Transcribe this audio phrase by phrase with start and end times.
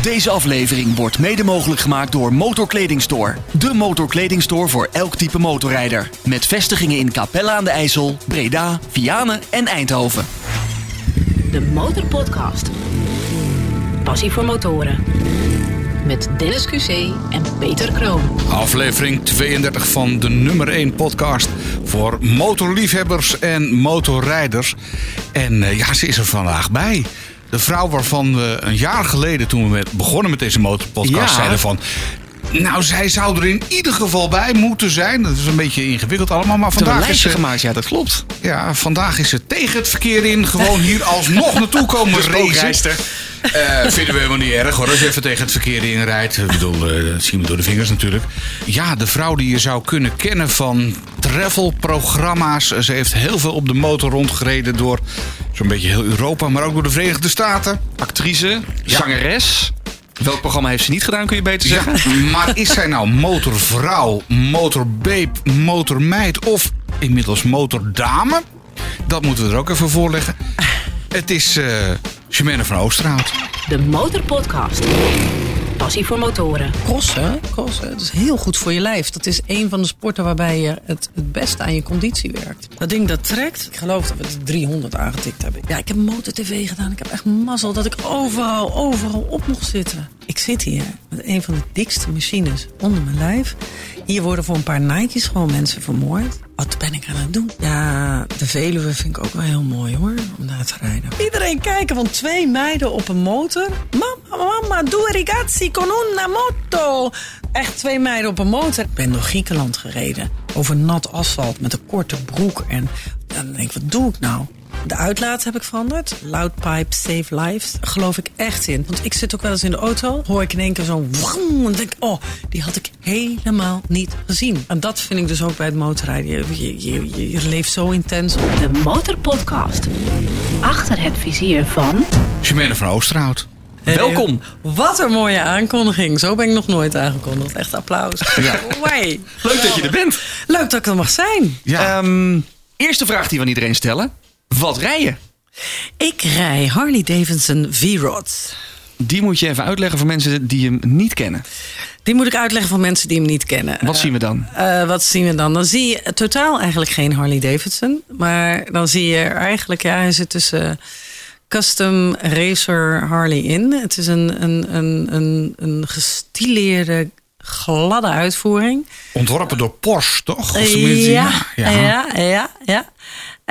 [0.00, 3.34] Deze aflevering wordt mede mogelijk gemaakt door Motorkledingstore.
[3.50, 6.10] De motorkledingstore voor elk type motorrijder.
[6.24, 10.26] Met vestigingen in Capella aan de IJssel, Breda, Vianen en Eindhoven.
[11.50, 12.70] De Motorpodcast.
[14.04, 15.04] Passie voor motoren.
[16.06, 16.88] Met Dennis QC
[17.30, 18.20] en Peter Kroon.
[18.50, 21.48] Aflevering 32 van de nummer 1 podcast
[21.84, 24.74] voor motorliefhebbers en motorrijders.
[25.32, 27.04] En eh, ja, ze is er vandaag bij.
[27.52, 31.34] De vrouw waarvan we een jaar geleden, toen we met, begonnen met deze motorpodcast, Ja.
[31.36, 31.78] zeiden van...
[32.50, 35.22] Nou, zij zou er in ieder geval bij moeten zijn.
[35.22, 38.24] Dat is een beetje ingewikkeld allemaal, maar een vandaag is, ze, gemaakt, ja dat klopt.
[38.40, 40.46] ja, vandaag is ze tegen het verkeer in.
[40.46, 42.94] Gewoon hier alsnog naartoe komen racen.
[43.42, 44.90] Eh, vinden we helemaal niet erg hoor.
[44.90, 46.36] Als je even tegen het verkeer inrijdt.
[46.38, 48.24] Ik bedoel, eh, zien we door de vingers natuurlijk.
[48.64, 52.66] Ja, de vrouw die je zou kunnen kennen van travelprogramma's.
[52.78, 54.98] Ze heeft heel veel op de motor rondgereden door
[55.52, 56.48] zo'n beetje heel Europa.
[56.48, 57.80] Maar ook door de Verenigde Staten.
[57.98, 59.72] Actrice, zangeres.
[60.22, 62.30] Welk programma heeft ze niet gedaan, kun je beter Ja, zeggen?
[62.30, 68.42] maar is zij nou motorvrouw, motorbeep, motormeid of inmiddels motordame?
[69.06, 70.36] Dat moeten we er ook even voorleggen.
[71.12, 71.90] Het is eh
[72.28, 73.32] Jimena van Oosterhout.
[73.68, 74.84] De Motorpodcast.
[75.76, 76.72] Passie voor motoren.
[76.84, 79.10] Crossen, crossen, dat is heel goed voor je lijf.
[79.10, 82.68] Dat is een van de sporten waarbij je het, het beste aan je conditie werkt.
[82.78, 83.66] Dat ding dat trekt.
[83.66, 85.62] Ik geloof dat we de 300 aangetikt hebben.
[85.68, 86.92] Ja, ik heb motor-tv gedaan.
[86.92, 90.08] Ik heb echt mazzel dat ik overal, overal op mocht zitten.
[90.26, 93.56] Ik zit hier met een van de dikste machines onder mijn lijf.
[94.06, 96.38] Hier worden voor een paar Nike's gewoon mensen vermoord.
[96.62, 97.50] Wat ben ik aan het doen?
[97.58, 101.10] Ja, de Veluwe vind ik ook wel heel mooi hoor, om daar te rijden.
[101.18, 103.68] Iedereen kijken van twee meiden op een motor.
[103.90, 107.10] Mama, mama, due ragazzi con una moto.
[107.52, 108.84] Echt twee meiden op een motor.
[108.84, 110.30] Ik ben door Griekenland gereden.
[110.54, 112.64] Over nat asfalt met een korte broek.
[112.68, 112.88] En
[113.26, 114.46] dan denk ik, wat doe ik nou?
[114.86, 116.14] De uitlaat heb ik veranderd.
[116.22, 117.72] Loud pipe, save lives.
[117.72, 118.84] Daar geloof ik echt in.
[118.86, 120.22] Want ik zit ook wel eens in de auto.
[120.26, 121.66] Hoor ik in één keer zo'n wang.
[121.66, 124.64] En denk ik, oh, die had ik helemaal niet gezien.
[124.68, 126.30] En dat vind ik dus ook bij het motorrijden.
[126.30, 126.44] Je,
[126.78, 128.34] je, je, je leeft zo intens.
[128.34, 129.86] De Motorpodcast.
[130.60, 132.04] Achter het vizier van...
[132.40, 133.46] Jimena van Oosterhout.
[133.82, 134.40] Welkom.
[134.60, 136.20] Wat een mooie aankondiging.
[136.20, 137.54] Zo ben ik nog nooit aangekondigd.
[137.54, 138.34] Echt applaus.
[138.36, 138.54] Ja.
[139.42, 140.18] Leuk dat je er bent.
[140.46, 141.58] Leuk dat ik er mag zijn.
[141.62, 141.98] Ja.
[141.98, 142.40] Ehm,
[142.76, 144.12] eerste vraag die we aan iedereen stellen.
[144.58, 145.14] Wat rij je?
[145.96, 148.56] Ik rij Harley Davidson V-Rod.
[148.96, 151.42] Die moet je even uitleggen voor mensen die hem niet kennen.
[152.02, 153.78] Die moet ik uitleggen voor mensen die hem niet kennen.
[153.80, 154.46] Wat zien we dan?
[154.54, 155.52] Eh, wat zien we dan?
[155.54, 158.02] Dan zie je totaal eigenlijk geen Harley Davidson.
[158.08, 160.80] Maar dan zie je er eigenlijk, ja, hij zit tussen
[161.48, 163.72] custom racer Harley in.
[163.72, 168.86] Het is een, een, een, een, een gestileerde, gladde uitvoering.
[169.12, 170.38] Ontworpen door Porsche, toch?
[170.38, 172.90] Of tenminste, Ja, ja, ja, ja.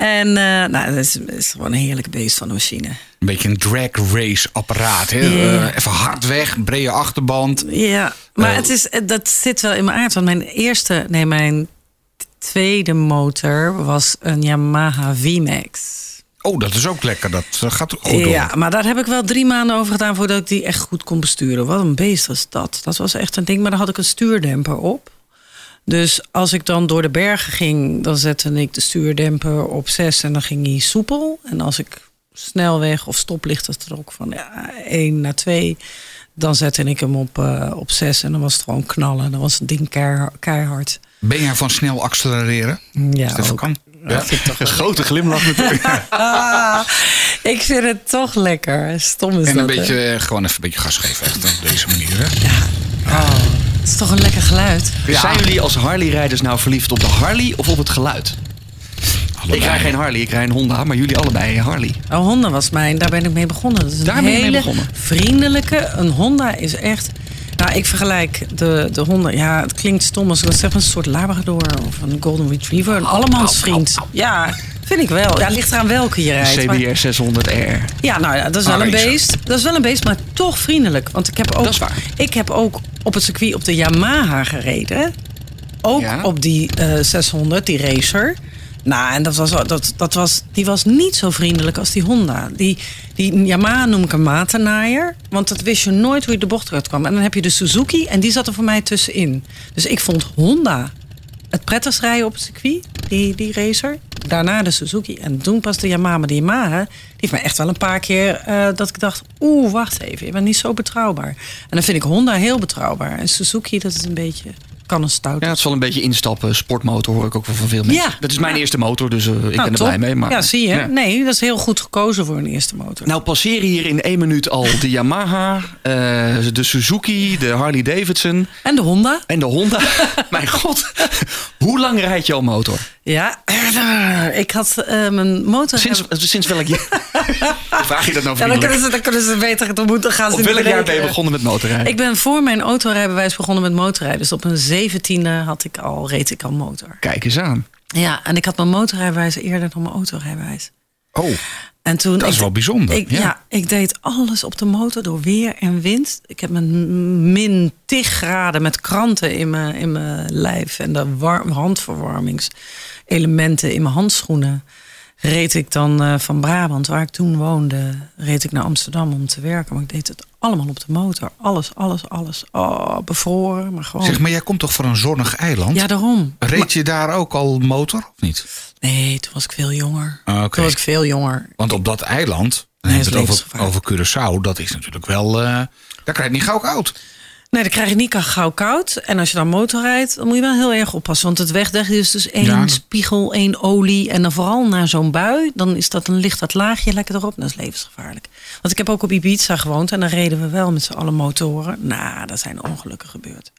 [0.02, 2.88] En eh, nou, het is, is gewoon een heerlijke beest van een machine.
[2.88, 5.10] Een beetje een drag race apparaat.
[5.10, 5.20] Hè?
[5.20, 7.66] Eh, even hard weg, brede achterband.
[7.68, 10.14] Ja, maar Eh, het is, dat zit wel in mijn aard.
[10.14, 11.68] Want mijn eerste, nee, mijn
[12.38, 15.80] tweede motor was een Yamaha VMAX.
[16.42, 17.30] Oh, dat is ook lekker.
[17.32, 18.28] Dat gaat goed door.
[18.28, 21.04] Ja, maar daar heb ik wel drie maanden over gedaan voordat ik die echt goed
[21.04, 21.66] kon besturen.
[21.66, 22.80] Wat een beest was dat.
[22.84, 25.10] Dat was echt een ding, maar daar had ik een stuurdemper op.
[25.86, 30.24] Dus als ik dan door de bergen ging, dan zette ik de stuurdemper op 6
[30.24, 31.40] en dan ging hij soepel.
[31.44, 32.02] En als ik
[32.34, 35.78] snelweg of stoplichten trok van ja, 1 naar 2,
[36.34, 39.32] dan zette ik hem op, eh, op 6 en dan was het gewoon knallen.
[39.32, 39.90] Dan was het ding
[40.40, 41.00] keihard.
[41.20, 42.80] Ben jij van snel accelereren?
[43.12, 43.76] Ja, Als dat kan?
[44.04, 45.84] Dat vind ik toch Een grote glimlach natuurlijk.
[46.10, 46.88] Ah,
[47.44, 49.00] ik vind het toch lekker.
[49.00, 51.26] Stom is En een dat, beetje, eh, gewoon even een beetje gas geven.
[51.26, 52.18] Echt op deze manier.
[52.18, 52.28] Hè?
[53.82, 54.92] Het is toch een lekker geluid.
[55.08, 58.36] Zijn jullie als Harley-rijders nou verliefd op de Harley of op het geluid?
[59.52, 61.94] Ik rij geen Harley, ik rij een Honda, maar jullie allebei Harley.
[62.12, 63.82] Oh, Honda was mijn, daar ben ik mee begonnen.
[63.84, 64.88] Dat is een Daar ben je mee hele begonnen?
[64.94, 65.88] vriendelijke.
[65.96, 67.10] Een Honda is echt.
[67.58, 69.30] Nou, ik vergelijk de, de Honda.
[69.30, 72.96] Ja, het klinkt stom als ik zeg een soort Labrador of een Golden Retriever.
[72.96, 73.96] Een allemansvriend.
[74.12, 74.56] Ja,
[74.86, 75.40] vind ik wel.
[75.40, 76.66] Ja, het ligt eraan welke je rijdt.
[76.66, 77.86] maar- CBR 600R.
[78.02, 79.38] ja, nou ja, dat is wel Ah, een beest.
[79.44, 81.10] Dat is wel een beest, maar toch vriendelijk.
[81.12, 81.98] Want ik heb ook, Dat is waar.
[82.16, 85.14] Ik heb ook op het circuit op de Yamaha gereden.
[85.82, 86.24] Ook Ja.
[86.24, 88.36] op die eh, 600, die racer.
[88.84, 92.50] Nou, en dat was, dat, dat was, die was niet zo vriendelijk als die Honda.
[92.56, 92.78] Die,
[93.16, 95.16] die Yamaha noem ik een matennaaier.
[95.30, 97.06] Want dat wist je nooit hoe je de bocht eruit kwam.
[97.06, 99.44] En dan heb je de Suzuki en die zat er voor mij tussenin.
[99.74, 100.92] Dus ik vond Honda
[101.52, 103.98] het prettigst rijden op het circuit, die, die racer.
[104.28, 105.16] Daarna de Suzuki.
[105.16, 106.26] En toen pas de Yamaha.
[106.26, 109.22] De Yamaha, die heeft me echt wel een paar keer eh, dat ik dacht...
[109.40, 111.28] oeh, wacht even, je bent niet zo betrouwbaar.
[111.28, 111.36] En
[111.70, 113.20] dan vind ik Honda heel betrouwbaar.
[113.20, 114.52] En Suzuki, dat is een beetje
[114.92, 115.42] kan een stout.
[115.42, 116.56] Ja, het wel een beetje instappen.
[116.56, 118.04] Sportmotor hoor ik ook wel van veel mensen.
[118.04, 118.16] Ja.
[118.20, 118.60] Dat is mijn Ja.
[118.60, 119.86] eerste motor, dus eh, ik Nou, ben er top.
[119.88, 120.16] blij mee.
[120.16, 120.76] Maar, ja, zie je.
[120.76, 120.86] Ja.
[120.86, 123.08] Nee, dat is heel goed gekozen voor een eerste motor.
[123.08, 125.94] Nou passeren hier in één minuut al de Yamaha, eh,
[126.54, 129.20] de Suzuki, de Harley Davidson En de Honda?
[129.28, 129.80] en de Honda.
[130.30, 130.92] Mijn god,
[131.60, 132.78] hoe lang rijd je al motor?
[133.04, 133.44] Ja,
[134.44, 135.80] ik had eh, mijn motor...
[135.80, 136.80] Sinds, sinds welk jaar?
[137.70, 138.74] Vraag je dat nou ja, dan, kunnen vriendelijk?
[138.82, 140.34] ze, dan kunnen ze beter te moeten gaan.
[140.34, 141.88] Op welk jaar ben je begonnen met motorrijden?
[141.88, 144.20] Ik ben voor mijn autorijbewijs begonnen met motorrijden.
[144.20, 146.98] Dus op mijn zeventiende had ik al, reed ik al motor.
[147.00, 147.68] Kijk eens aan.
[147.88, 150.72] Ja, en ik had mijn motorrijbewijs eerder dan mijn autorijbewijs.
[151.12, 151.30] Oh,
[151.82, 153.20] En toen, Dat is wel bijzonder, Ik, ja.
[153.20, 153.42] ja.
[153.50, 156.22] ik deed alles op de motor door weer en wind.
[156.26, 160.80] Ik heb mijn min 10 graden met kranten in mijn, in mijn lijf.
[160.80, 161.48] En de war-
[163.12, 164.64] handverwarmingselementen in mijn handschoenen.
[165.18, 169.28] Reed ik dan eh, van Brabant, waar ik toen woonde, reed ik naar Amsterdam om
[169.28, 169.74] te werken.
[169.74, 171.32] Maar ik deed het allemaal op de motor.
[171.42, 172.44] Alles, alles, alles.
[172.52, 174.06] Oh, bevroren, maar gewoon.
[174.06, 175.76] zeg maar, jij komt toch van een zonnig eiland?
[175.76, 176.36] ja, daarom.
[176.40, 178.46] Reed je daar ook al motor of niet?
[178.80, 180.22] Nee, toen was ik veel jonger.
[180.26, 180.46] Ah.
[180.46, 181.48] Toen was ik veel jonger.
[181.56, 183.82] Want op dat eiland, dan Nee, het over, over.
[183.92, 185.42] Curaçao, dat is natuurlijk wel.
[185.42, 185.46] eh,
[186.04, 186.94] daar krijg je niet gauw koud.
[187.52, 188.96] Nee, dan krijg je niet gauw koud.
[188.96, 191.26] En als je dan motor rijdt, dan moet je wel heel erg oppassen.
[191.26, 194.10] Want het wegdek is dus één Ja, spiegel, één olie.
[194.10, 197.34] En dan vooral na zo'n bui, dan is dat een licht dat laagje lekker erop.
[197.36, 198.28] Dat is levensgevaarlijk.
[198.62, 201.14] Want ik heb ook op Ibiza gewoond en dan reden we wel met z'n allen
[201.14, 201.78] motoren.
[201.88, 203.52] Nou, daar zijn ongelukken gebeurd.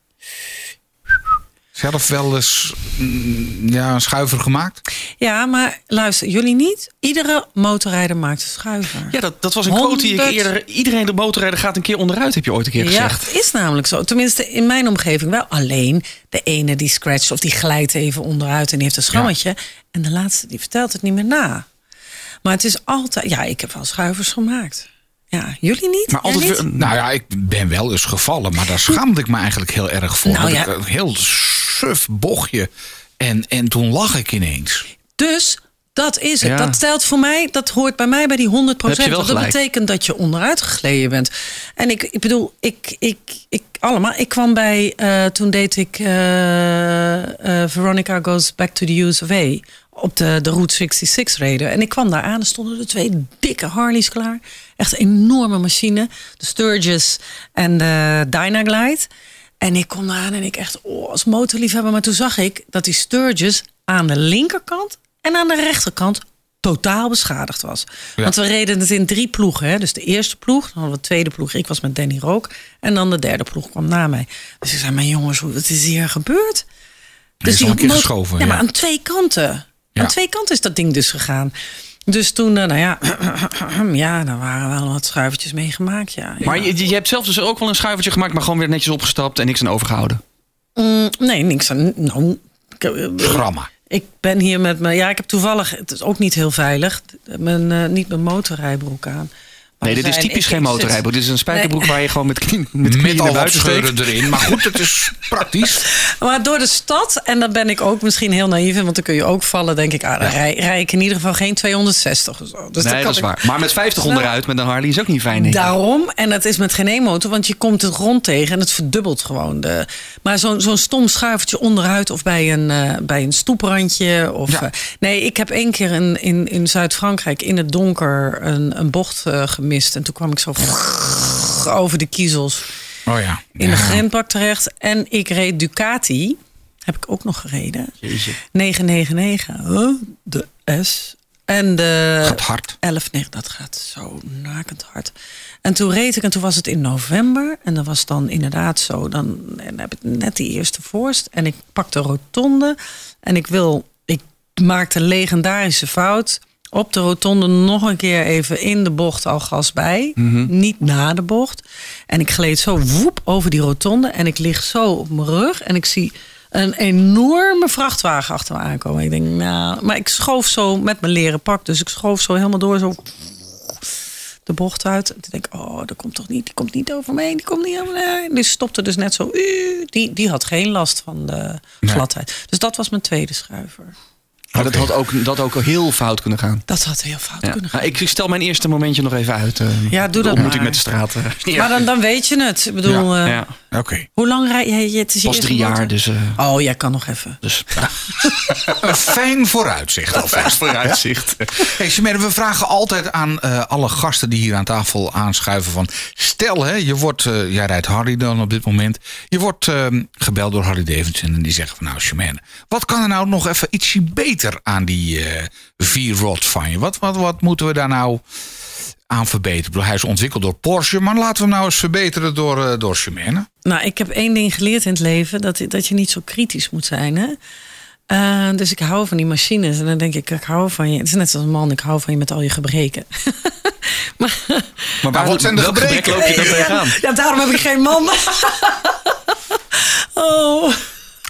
[1.90, 4.94] Zelf wel eens mm, ja, een schuiver gemaakt?
[5.18, 6.90] Ja, maar luister, jullie niet?
[7.00, 9.08] Iedere motorrijder maakt een schuiver.
[9.10, 10.36] Ja, dat, dat was een quote die ik 100.
[10.36, 10.66] eerder...
[10.66, 13.26] Iedereen de motorrijder gaat een keer onderuit, heb je ooit een keer Ja, gezegd.
[13.26, 14.02] het is namelijk zo.
[14.02, 15.44] Tenminste, in mijn omgeving wel.
[15.48, 19.56] Alleen de ene die scratcht of die glijdt even onderuit en die heeft een schrammetje.
[19.90, 21.66] En de laatste die vertelt het niet meer na.
[22.42, 23.30] Maar het is altijd...
[23.30, 24.88] Ja, ik heb wel schuivers gemaakt.
[25.38, 26.12] Ja, jullie niet?
[26.12, 26.74] Maar altijd niet?
[26.74, 30.18] Nou ja, ik ben wel eens gevallen, maar daar schaamde ik me eigenlijk heel erg
[30.18, 30.32] voor.
[30.32, 30.62] Nou Dat ja.
[30.62, 32.70] ik Een heel suf bochtje.
[33.16, 34.96] En, en toen lag ik ineens.
[35.14, 35.58] Dus
[35.92, 36.50] dat is het.
[36.50, 36.56] Ja.
[36.56, 39.26] Dat telt voor mij, dat hoort bij mij bij die 100 Heb je wel Want
[39.26, 39.52] dat gelijk.
[39.52, 41.30] betekent dat je onderuit gegleden bent.
[41.74, 43.18] En ik, ik bedoel, ik, ik,
[43.48, 44.12] ik, allemaal.
[44.16, 49.22] Ik kwam bij, eh, toen deed ik eh, eh, Veronica Goes Back to the US
[49.22, 49.58] of A.
[49.94, 51.70] Op de, de Route 66 reden.
[51.70, 52.40] En ik kwam daar aan.
[52.40, 54.38] Er stonden er twee dikke Harleys klaar.
[54.76, 56.08] Echt een enorme machine.
[56.36, 57.18] De Sturgis
[57.52, 58.98] en de Dynaglide.
[59.58, 61.92] En ik kom daar aan en ik echt, oh, als motorliefhebber.
[61.92, 66.20] Maar toen zag ik dat die Sturgis aan de linkerkant en aan de rechterkant
[66.60, 67.84] totaal beschadigd was.
[68.16, 68.22] Ja.
[68.22, 69.66] Want we reden het in drie ploegen.
[69.68, 69.78] Hè?
[69.78, 71.52] Dus de eerste ploeg, dan hadden we de tweede ploeg.
[71.54, 72.50] Ik was met Danny Rook.
[72.80, 74.26] En dan de derde ploeg kwam na mij.
[74.58, 76.64] Dus ik zei, mijn jongens, hoe- wat is hier gebeurd?
[77.38, 79.66] is al een keer geschoven, Ja, maar aan twee kanten.
[79.92, 81.52] Aan twee kanten is dat ding dus gegaan.
[82.04, 82.98] Dus toen, eh, nou ja,
[84.04, 86.12] ja, daar waren wel wat schuivertjes mee gemaakt.
[86.12, 86.36] Ja.
[86.44, 86.64] Maar Ja.
[86.64, 89.38] je, je hebt zelf dus ook wel een schuivertje gemaakt, maar gewoon weer netjes opgestapt
[89.38, 90.22] en niks aan overgehouden.
[90.74, 91.92] Mm, nee, niks aan.
[91.96, 92.38] Nou,
[92.78, 93.68] ik, eh, Gramma.
[93.86, 94.96] ik ben hier met mijn.
[94.96, 95.70] Ja, ik heb toevallig.
[95.70, 97.02] Het is ook niet heel veilig.
[97.38, 99.30] Mijn, eh, niet mijn motorrijbroek aan.
[99.82, 101.12] Nee, dit is typisch geen motorrijbroek.
[101.12, 101.90] Dit is een spijkerbroek Nee.
[101.90, 104.28] waar je gewoon met, knieën Met naar al wat scheuren erin.
[104.28, 105.80] Maar goed, het is praktisch.
[106.20, 109.04] Maar door de stad, en dan ben ik ook misschien heel naïef in, want dan
[109.04, 111.54] kun je ook vallen, denk ik, ah, dan rij, rij ik in ieder geval geen
[111.54, 112.68] 260 of zo.
[112.70, 113.42] Dus nee, dat is ik- waar.
[113.46, 115.50] Maar met 50 Nou, onderuit met een Harley is ook niet fijn.
[115.50, 118.60] Daarom, en dat is met geen één motor, want je komt het rond tegen en
[118.60, 119.60] het verdubbelt gewoon.
[119.60, 119.86] De,
[120.22, 124.32] maar zo'n zo'n stom schuivertje onderuit of bij een, eh, bij een stoeprandje.
[124.32, 124.62] Of, Ja.
[124.62, 124.68] eh,
[125.00, 129.22] nee, ik heb één keer in, in, in Zuid-Frankrijk in het donker een, een bocht
[129.26, 129.70] eh, gemist.
[129.72, 130.52] En toen kwam ik zo
[131.82, 132.64] over de kiezels
[133.04, 133.42] Oh ja.
[133.52, 133.74] in ja.
[133.74, 134.72] de grindbak terecht.
[134.78, 136.36] En ik reed Ducati,
[136.84, 137.88] heb ik ook nog gereden.
[138.00, 138.32] Jeetje.
[138.52, 139.88] 999, huh?
[140.22, 140.46] de
[140.82, 141.14] S.
[141.44, 142.76] En de Gaat hard.
[142.80, 145.12] 11, nee, dat gaat zo nakend hard.
[145.60, 147.58] En toen reed ik en toen was het in november.
[147.64, 149.08] En dat was dan inderdaad zo.
[149.08, 151.28] Dan, dan heb ik net die eerste vorst.
[151.30, 152.76] En ik pak de rotonde.
[153.20, 154.20] En ik wil, ik
[154.62, 156.40] maakte een legendarische fout.
[156.74, 160.12] Op de rotonde nog een keer even in de bocht al gas bij.
[160.48, 161.68] Niet na de bocht.
[162.06, 164.08] En ik gleed zo woep over die rotonde.
[164.08, 165.62] En ik lig zo op mijn rug.
[165.62, 166.12] En ik zie
[166.50, 169.02] een enorme vrachtwagen achter me aankomen.
[169.04, 171.64] Ik denk, nou, maar ik schoof zo met mijn leren pak.
[171.64, 172.94] Dus ik schoof zo helemaal door, zo
[174.44, 175.14] de bocht uit.
[175.14, 177.36] En toen denk ik, oh, dat komt toch niet, die komt niet over me heen,
[177.36, 178.34] die komt niet over me heen.
[178.34, 181.90] Die stopte dus net zo, uh, die, die had geen last van de Nee.
[181.90, 182.44] gladheid.
[182.48, 183.94] Dus dat was mijn tweede schuiver.
[184.52, 186.62] Maar dat had ook, dat ook heel fout kunnen gaan.
[186.64, 187.50] Dat had heel fout Ja.
[187.50, 187.80] kunnen gaan.
[187.80, 189.60] Nou, ik stel mijn eerste momentje nog even uit.
[189.60, 190.64] eh, Ja, doe dat ontmoeting maar.
[190.72, 191.14] met de straat.
[191.14, 191.24] eh.
[191.38, 191.56] Ja.
[191.58, 192.66] Maar dan, dan weet je het.
[192.66, 193.78] Ik bedoel, Ja, ja.
[193.78, 194.06] Oké.
[194.12, 194.98] Hoe lang rij je?
[194.98, 196.06] Het is Pas drie jaar, dus...
[196.06, 197.36] eh, Oh, jij kan nog even.
[197.40, 197.64] dus
[198.80, 200.56] Een fijn vooruitzicht alvast.
[200.56, 201.36] vooruitzicht.
[201.78, 205.88] Hey, Chimère, we vragen altijd aan eh, alle gasten die hier aan tafel aanschuiven van...
[206.14, 208.98] Stel, hè, je wordt, eh, jij rijdt Harry dan op dit moment.
[209.28, 211.86] Je wordt eh, gebeld door Harry Davidson en die zegt van...
[211.86, 212.38] Nou, Chimère,
[212.68, 215.44] wat kan er nou nog even ietsje beter aan die eh
[215.76, 216.78] V-Rod van je?
[216.78, 218.18] Wat, wat, wat moeten we daar nou
[219.12, 219.84] aan verbeteren?
[219.84, 222.94] Hij is ontwikkeld door Porsche, maar laten we hem nou eens verbeteren door, eh door
[222.94, 223.46] Chimère.
[223.62, 226.70] Nou, ik heb één ding geleerd in het leven: dat, dat je niet zo kritisch
[226.70, 227.16] moet zijn.
[227.16, 227.26] Hè?
[228.06, 229.78] Eh, dus ik hou van die machines.
[229.78, 230.98] En dan denk ik, ik hou van je.
[230.98, 233.04] Het is net als een man, ik hou van je met al je gebreken.
[234.18, 234.36] maar,
[235.12, 236.12] Maar wat zijn de gebrek gebreken?
[236.12, 236.88] loop je dan tegenaan?
[237.00, 238.10] ja, daarom heb ik geen man.
[240.14, 240.72] oh.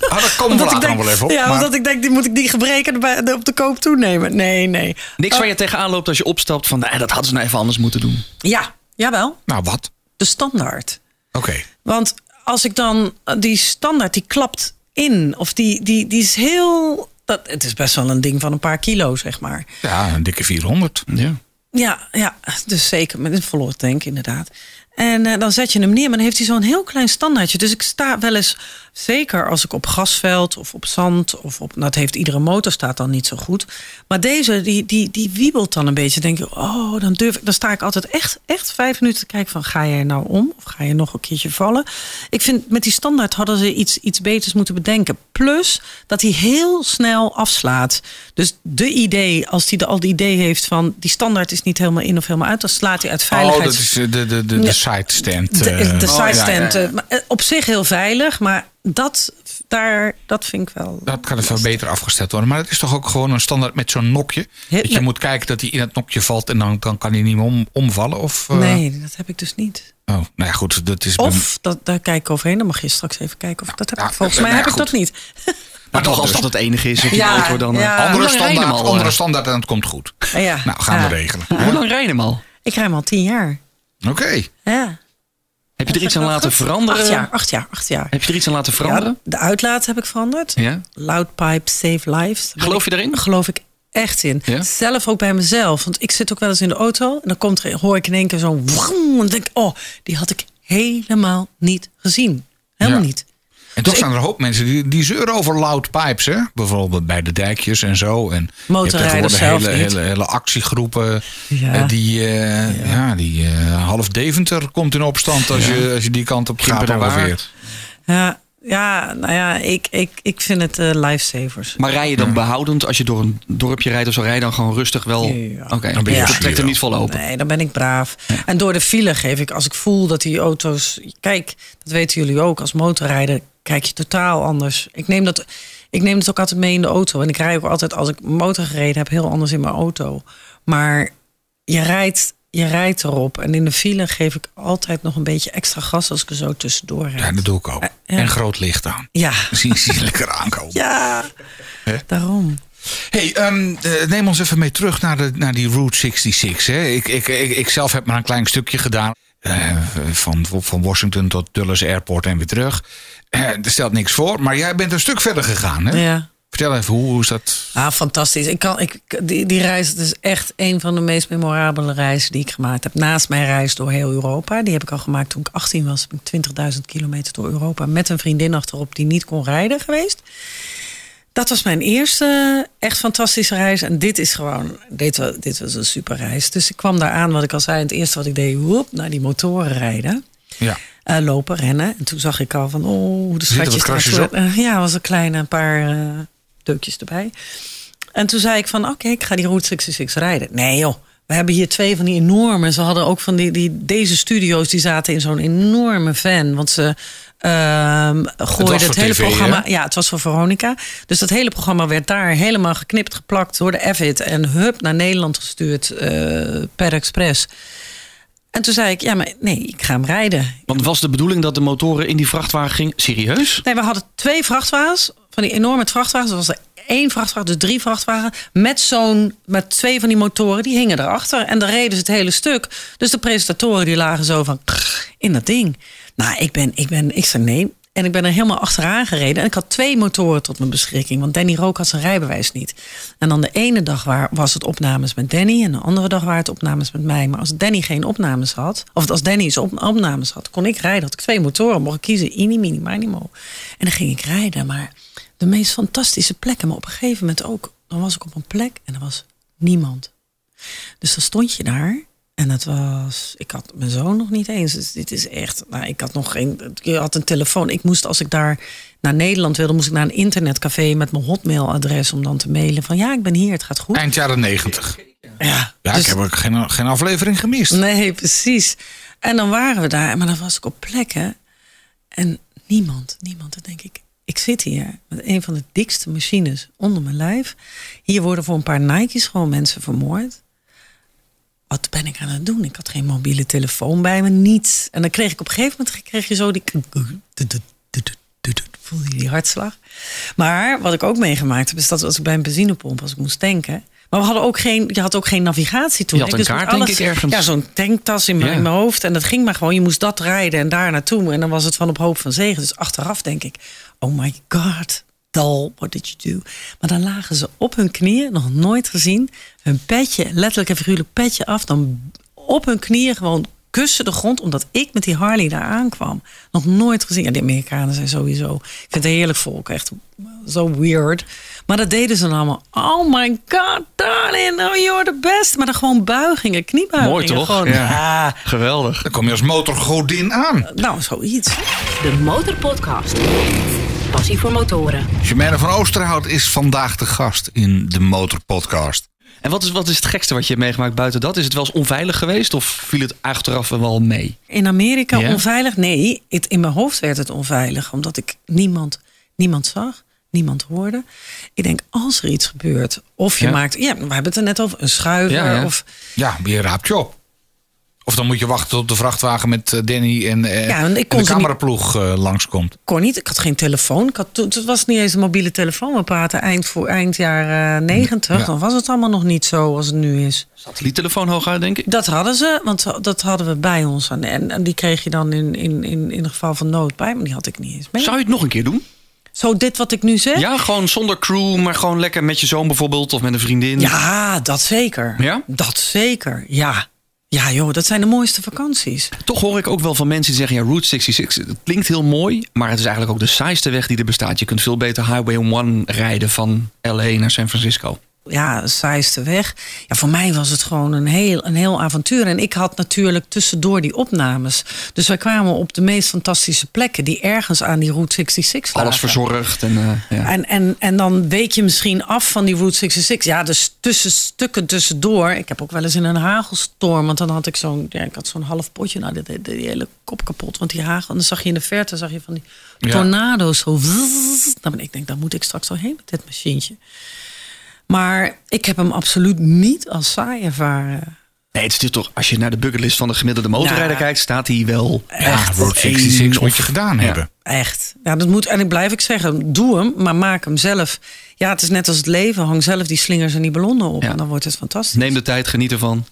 [0.08, 1.30] Ah, komen we Omdat ik later denk, nog wel even op.
[1.32, 4.36] ja, maar- omdat ik denk, die moet ik die gebreken erbij, op de koop toenemen.
[4.36, 4.96] Nee, nee.
[5.16, 6.78] Niks waar je tegenaan loopt als je opstapt van...
[6.78, 8.22] Nee, dat hadden ze nou even anders moeten doen.
[8.38, 9.38] Ja, jawel.
[9.46, 9.90] Nou, wat?
[10.16, 11.00] De standaard.
[11.32, 11.62] Oké.
[11.82, 15.34] Want als ik dan die standaard, die klapt in.
[15.38, 17.08] Of die, die, die is heel.
[17.24, 19.64] Dat, het is best wel een ding van een paar kilo, zeg maar.
[19.82, 21.02] Ja, een dikke 400.
[21.14, 21.34] Ja.
[21.70, 24.50] Ja, ja dus zeker met een volle tank, inderdaad.
[24.94, 27.58] En eh, dan zet je hem neer, maar dan heeft hij zo'n heel klein standaardje.
[27.58, 28.56] Dus ik sta wel eens,
[28.92, 31.74] zeker als ik op grasveld of op zand of op.
[31.74, 33.66] Nou, het heeft iedere motor staat dan niet zo goed.
[34.08, 36.20] Maar deze, die, die, die wiebelt dan een beetje.
[36.20, 37.44] Dan denk ik, oh, dan durf ik.
[37.44, 40.28] Dan sta ik altijd echt, echt vijf minuten te kijken van ga je er nou
[40.28, 41.84] om of ga je nog een keertje vallen?
[42.30, 45.16] Ik vind met die standaard hadden ze iets, iets beters moeten bedenken.
[45.32, 48.00] Plus dat hij heel snel afslaat.
[48.34, 51.78] Dus de idee, als hij de, al die idee heeft van die standaard is niet
[51.78, 53.68] helemaal in of helemaal uit, dan slaat hij uit veiligheid.
[53.68, 55.64] Oh, dat is eh, de, de, de, de Sidestand.
[55.64, 55.98] De, eh.
[55.98, 56.72] de Oh, ja, sidestand.
[56.72, 56.90] ja, ja.
[57.08, 59.32] eh, eh, Op zich heel veilig, maar dat,
[59.68, 60.98] daar, dat vind ik wel.
[61.04, 62.48] Dat kan even beter afgesteld worden.
[62.48, 64.46] Maar het is toch ook gewoon een standaard met zo'n nokje?
[64.68, 65.02] He- dat je nee.
[65.02, 67.44] moet kijken dat hij in het nokje valt en dan, dan kan hij niet meer
[67.44, 68.18] om, omvallen?
[68.20, 69.94] Of, eh, Nee, dat heb ik dus niet.
[70.06, 70.86] Oh, nou ja, goed.
[70.86, 72.58] Dat is bij- Of, dat, daar kijk ik overheen.
[72.58, 73.98] Dan mag je straks even kijken of ik dat heb.
[73.98, 75.12] Ja, Volgens mij nou heb ik dat niet.
[75.90, 77.74] Maar toch, als dat het enige is op die Ja, auto, dan...
[77.74, 78.06] ja.
[78.06, 80.12] andere, je standaard, andere standaard en het komt goed.
[80.32, 80.58] Ja.
[80.64, 81.08] Nou, gaan Ja.
[81.08, 81.46] we regelen.
[81.48, 82.42] Hoe lang rij je hem al?
[82.62, 83.58] Ik rij hem al tien jaar.
[84.08, 84.42] Oké.
[84.64, 84.98] Ja.
[85.76, 87.00] Heb je er iets aan laten veranderen?
[87.00, 88.06] Acht jaar, acht jaar, acht jaar.
[88.10, 89.18] Heb je er iets aan laten veranderen?
[89.24, 90.52] Ja, de uitlaat heb ik veranderd.
[90.54, 90.80] Ja.
[90.92, 92.52] Loud pipe, save lives.
[92.56, 93.18] Geloof je daarin?
[93.18, 94.42] Geloof ik echt in.
[94.44, 94.62] Ja?
[94.62, 95.84] Zelf ook bij mezelf.
[95.84, 97.14] Want ik zit ook wel eens in de auto.
[97.14, 98.64] En dan komt er, hoor ik in één keer zo'n...
[99.20, 102.44] En denk ik, oh, die had ik helemaal niet gezien.
[102.74, 103.06] Helemaal Ja.
[103.06, 103.24] niet.
[103.74, 106.26] En toch Dus zijn er een hoop mensen die, die zeuren over loud pipes.
[106.26, 106.36] Hè?
[106.54, 108.30] Bijvoorbeeld bij de dijkjes en zo.
[108.30, 109.92] En Motorrijders tegenwoordig zelf hele, niet.
[109.92, 111.22] hele, hele actiegroepen.
[111.46, 111.72] Ja.
[111.72, 113.14] eh, die, eh, ja.
[113.14, 116.90] die eh, half Deventer komt in opstand als, je, als je die kant op gaat
[116.90, 117.48] ongeveer.
[118.06, 121.74] Ja, ja nou ja, ik, ik, ik vind het eh lifesavers.
[121.76, 124.40] Maar rij je dan behoudend als je door een dorpje rijdt of zo, rij je
[124.40, 125.26] dan gewoon rustig wel?
[125.26, 125.66] Ja.
[125.68, 127.18] Oké, Dan ben je dat er trekt niet vol open.
[127.18, 128.16] Nee, dan ben ik braaf.
[128.46, 131.00] En door de file geef ik, als ik voel dat die auto's.
[131.20, 132.60] Kijk, dat weten jullie ook.
[132.60, 134.88] Als motorrijder kijk je totaal anders.
[134.92, 135.44] Ik neem dat,
[135.90, 137.20] ik neem het ook altijd mee in de auto.
[137.20, 140.22] En ik rij ook altijd, als ik motor gereden heb, heel anders in mijn auto.
[140.64, 141.10] Maar
[141.64, 143.38] je rijdt, je rijdt erop.
[143.38, 146.36] En in de file geef ik altijd nog een beetje extra gas als ik er
[146.36, 147.18] zo tussendoor rijd.
[147.18, 147.82] Ja, dat doe ik ook.
[147.82, 148.16] Eh, ja.
[148.16, 149.08] En groot licht aan.
[149.12, 150.70] Ja, zie je ze lekker aankomen.
[150.74, 151.24] ja.
[152.06, 152.58] Daarom.
[153.10, 156.66] Hey, ehm, eh, neem ons even mee terug naar, de, naar die Route 66.
[156.66, 156.86] Hè.
[156.86, 159.12] Ik, ik, ik, ik zelf heb maar een klein stukje gedaan.
[159.42, 159.76] Eh,
[160.12, 162.84] van, van Washington tot Dulles Airport en weer terug.
[163.64, 165.86] Er stelt niks voor, maar jij bent een stuk verder gegaan.
[165.86, 166.02] Hè?
[166.04, 166.30] Ja.
[166.48, 167.70] Vertel even, hoe, hoe is dat?
[167.72, 168.46] Ah, fantastisch.
[168.46, 172.32] Ik kan, ik, die, die reis het is echt een van de meest memorabele reizen
[172.32, 172.94] die ik gemaakt heb.
[172.94, 174.62] Naast mijn reis door heel Europa.
[174.62, 176.06] Die heb ik al gemaakt toen ik 18 was.
[176.06, 180.22] Ben ik 20.000 kilometer door Europa met een vriendin achterop die niet kon rijden geweest.
[181.32, 183.82] Dat was mijn eerste echt fantastische reis.
[183.82, 186.50] En dit is gewoon, dit was, dit was een super reis.
[186.50, 188.88] Dus ik kwam daar aan, wat ik al zei, het eerste wat ik deed, woep,
[188.90, 190.24] naar die motoren rijden.
[190.58, 190.78] Ja.
[191.02, 191.94] Eh, lopen, rennen.
[191.98, 194.32] En toen zag ik al van, oh, de schatjes op?
[194.32, 195.96] Eh, ja, was een kleine een paar
[196.62, 197.30] deukjes erbij.
[198.12, 200.48] En toen zei ik van, oké, ik ga die Route 66 rijden.
[200.50, 200.94] Nee joh,
[201.26, 202.72] we hebben hier twee van die enorme.
[202.72, 206.54] Ze hadden ook van die, die deze studio's, die zaten in zo'n enorme van.
[206.54, 206.94] Want ze
[207.38, 209.62] ehm gooiden voor het, hele TV, programma.
[209.66, 210.74] Ja, het was voor Veronica.
[211.06, 214.20] Dus dat hele programma werd daar helemaal geknipt, geplakt door de Avid.
[214.20, 215.94] En hup, naar Nederland gestuurd
[216.76, 217.46] per express.
[218.52, 220.54] En toen zei ik, ja, maar nee, ik ga hem rijden.
[220.64, 222.92] Want was de bedoeling dat de motoren in die vrachtwagen gingen?
[222.96, 223.60] Serieus?
[223.64, 225.10] Nee, we hadden twee vrachtwagens.
[225.30, 226.30] Van die enorme vrachtwagens.
[226.30, 228.32] Er was er één vrachtwagen, dus drie vrachtwagen.
[228.52, 231.44] Met zo'n, met twee van die motoren, die hingen erachter.
[231.44, 232.68] En dan reden ze het hele stuk.
[232.96, 234.60] Dus de presentatoren die lagen zo van
[235.18, 235.76] in dat ding.
[236.14, 237.72] Nou, ik ben, ik ben, ik zei nee.
[237.92, 239.42] En ik ben er helemaal achteraan gereden.
[239.42, 241.20] En ik had twee motoren tot mijn beschikking.
[241.20, 242.74] Want Danny Rook had zijn rijbewijs niet.
[243.18, 245.64] En dan de ene dag waar, was het opnames met Danny.
[245.64, 247.28] En de andere dag waren het opnames met mij.
[247.28, 248.84] Maar als Danny geen opnames had.
[248.92, 250.50] Of als Danny zijn op, opnames had.
[250.50, 251.02] Kon ik rijden.
[251.02, 251.82] Had ik twee motoren.
[251.82, 252.38] Mocht ik kiezen.
[252.38, 253.18] Ini, mini, minimo.
[253.78, 254.66] En dan ging ik rijden.
[254.66, 254.92] Maar
[255.36, 256.68] de meest fantastische plekken.
[256.68, 257.72] Maar op een gegeven moment ook.
[257.88, 258.80] Dan was ik op een plek.
[258.84, 259.24] En er was
[259.56, 260.12] niemand.
[260.98, 262.02] Dus dan stond je daar.
[262.42, 264.72] En het was, ik had mijn zoon nog niet eens.
[264.72, 267.70] Dus dit is echt, nou, ik had nog geen, je had een telefoon.
[267.70, 268.58] Ik moest, als ik daar
[269.00, 272.82] naar Nederland wilde, moest ik naar een internetcafé met mijn hotmailadres om dan te mailen
[272.82, 273.96] van ja, ik ben hier, het gaat goed.
[273.96, 274.98] Eind jaren negentig.
[275.38, 277.72] Ja, Ja, dus- ik heb ook geen, geen aflevering gemist.
[277.72, 278.76] Nee, precies.
[279.18, 281.36] En dan waren we daar, maar dan was ik op plekken
[282.08, 283.52] en niemand, niemand.
[283.52, 287.56] Dan denk ik, ik zit hier met een van de dikste machines onder mijn lijf.
[288.02, 290.41] Hier worden voor een paar Nike's gewoon mensen vermoord.
[291.72, 292.64] Wat ben ik aan het doen?
[292.64, 294.88] Ik had geen mobiele telefoon bij me, niets.
[294.90, 296.62] En dan kreeg ik op een gegeven moment kreeg je zo die.
[298.80, 299.76] Voelde je die hartslag?
[300.36, 303.16] Maar wat ik ook meegemaakt heb, is dat als ik bij een benzinepomp, als ik
[303.16, 303.84] moest tanken.
[304.10, 306.18] Maar we hadden ook geen, je had ook geen navigatie toen.
[306.18, 307.32] Je had een Dus kaart, alles- denk ik, ergens.
[307.32, 308.50] Ja, zo'n tanktas in Ja.
[308.52, 309.04] in mijn hoofd.
[309.04, 309.74] En dat ging maar gewoon.
[309.74, 311.32] Je moest dat rijden en daar naartoe.
[311.32, 312.62] En dan was het van op hoop van zegen.
[312.62, 313.54] Dus achteraf denk ik,
[313.98, 315.02] oh my god,
[315.32, 316.42] Dal, what did you do?
[316.80, 319.28] Maar dan lagen ze op hun knieën, nog nooit gezien.
[319.62, 321.64] Hun petje, letterlijk en figuurlijk petje af.
[321.64, 322.00] Dan
[322.34, 324.40] op hun knieën gewoon kussen de grond.
[324.40, 326.22] Omdat ik met die Harley daar aankwam.
[326.50, 327.24] Nog nooit gezien.
[327.24, 328.54] Ja, die Amerikanen zijn sowieso.
[328.54, 329.68] Ik vind het een heerlijk volk.
[329.68, 329.90] Echt
[330.46, 331.24] zo weird.
[331.66, 332.62] Maar dat deden ze dan allemaal.
[332.70, 335.56] Oh my god, darling, oh, you're the best.
[335.56, 337.10] Maar dan gewoon buigingen, kniebuigingen.
[337.14, 337.46] Mooi, toch?
[337.46, 337.74] Gewoon, Ja.
[337.90, 338.36] ja.
[338.44, 339.02] Geweldig.
[339.02, 340.66] Dan kom je als motorgodin aan.
[340.74, 341.54] Nou, zoiets.
[342.02, 343.16] De Motorpodcast.
[344.12, 345.06] Passie voor motoren.
[345.22, 349.08] Germaine van Oosterhout is vandaag de gast in de Motorpodcast.
[349.40, 351.36] En wat is, wat is het gekste wat je hebt meegemaakt buiten dat?
[351.36, 354.36] Is het wel eens onveilig geweest of viel het achteraf wel mee?
[354.46, 355.30] In Amerika Ja?
[355.32, 355.76] onveilig?
[355.76, 357.92] Nee, het, in mijn hoofd werd het onveilig.
[357.92, 359.00] Omdat ik niemand,
[359.36, 361.04] niemand zag, niemand hoorde.
[361.54, 363.02] Ik denk, als er iets gebeurt.
[363.14, 363.50] Of je Ja.
[363.50, 365.36] maakt, ja, we hebben het er net over, een schuiver.
[365.36, 365.64] Ja, ja.
[365.64, 367.14] Of, Ja, je raapt je op.
[368.12, 370.96] Of dan moet je wachten tot de vrachtwagen met eh, Danny en, eh, Ja, want
[370.96, 372.76] ik en kon de ze niet- cameraploeg eh, langskomt.
[372.84, 374.08] kon niet, ik had geen telefoon.
[374.08, 375.94] Ik had, toen, het was niet eens een mobiele telefoon.
[375.94, 378.38] We praten eind, voor, eind jaren negentig.
[378.38, 378.44] Ja.
[378.44, 380.46] Dan was het allemaal nog niet zo als het nu is.
[380.54, 381.90] Satelliettelefoon hooguit, denk ik.
[381.90, 384.10] Dat hadden ze, want dat hadden we bij ons.
[384.10, 387.14] En, en, en die kreeg je dan in, in, in, in geval van nood bij.
[387.14, 388.02] Maar die had ik niet eens mee.
[388.02, 388.84] Zou je het nog een keer doen?
[389.32, 390.38] Zo dit wat ik nu zeg?
[390.38, 393.80] Ja, gewoon zonder crew, maar gewoon lekker met je zoon bijvoorbeeld of met een vriendin.
[393.80, 395.14] Ja, dat zeker.
[395.18, 395.42] Ja?
[395.46, 396.86] Dat zeker, ja.
[397.34, 399.08] Ja joh, dat zijn de mooiste vakanties.
[399.24, 402.02] Toch hoor ik ook wel van mensen die zeggen: ja, Route 66, het klinkt heel
[402.02, 404.38] mooi, maar het is eigenlijk ook de saaiste weg die er bestaat.
[404.38, 407.98] Je kunt veel beter Highway 1 rijden van LA naar San Francisco.
[408.24, 409.54] Ja, saaiste weg.
[409.86, 412.26] Ja, voor mij was het gewoon een heel, een heel avontuur.
[412.26, 414.64] En ik had natuurlijk tussendoor die opnames.
[414.92, 417.04] Dus wij kwamen op de meest fantastische plekken...
[417.04, 418.88] die ergens aan die Route 66 lagen.
[418.90, 419.62] Alles verzorgd.
[419.62, 420.24] En, eh, ja.
[420.30, 423.26] En, en, en dan week je misschien af van die Route 66.
[423.26, 425.30] Ja, dus tussen stukken tussendoor.
[425.30, 427.06] Ik heb ook wel eens in een hagelstorm.
[427.06, 428.98] Want dan had ik zo'n ja, ik had zo'n half potje.
[428.98, 430.58] Nou, die, die, die hele kop kapot.
[430.58, 431.08] Want die hagel.
[431.08, 432.42] En dan zag je in de verte zag je van die
[432.78, 432.90] Ja.
[432.90, 433.58] tornado's.
[433.58, 433.76] Zo.
[433.76, 434.54] vzz.
[434.62, 436.74] Nou, ik denk, daar moet ik straks wel heen met dit machientje.
[437.86, 441.16] Maar ik heb hem absoluut niet als saai ervaren.
[441.52, 443.96] Nee, het is dus toch, als je naar de bucketlist van de gemiddelde motorrijder Ja.
[443.96, 447.02] kijkt, staat hij wel Ja, echt Road op 66 één moet je gedaan Ja.
[447.04, 447.30] hebben.
[447.42, 447.94] Echt.
[448.04, 448.46] Ja, dat moet.
[448.46, 450.98] En ik blijf ik zeggen, doe hem, maar maak hem zelf.
[451.34, 452.44] Ja, het is net als het leven.
[452.44, 454.02] Hang zelf die slingers en die ballonnen op.
[454.02, 454.10] Ja.
[454.10, 454.94] En dan wordt het fantastisch.
[454.98, 456.04] Neem de tijd, geniet ervan.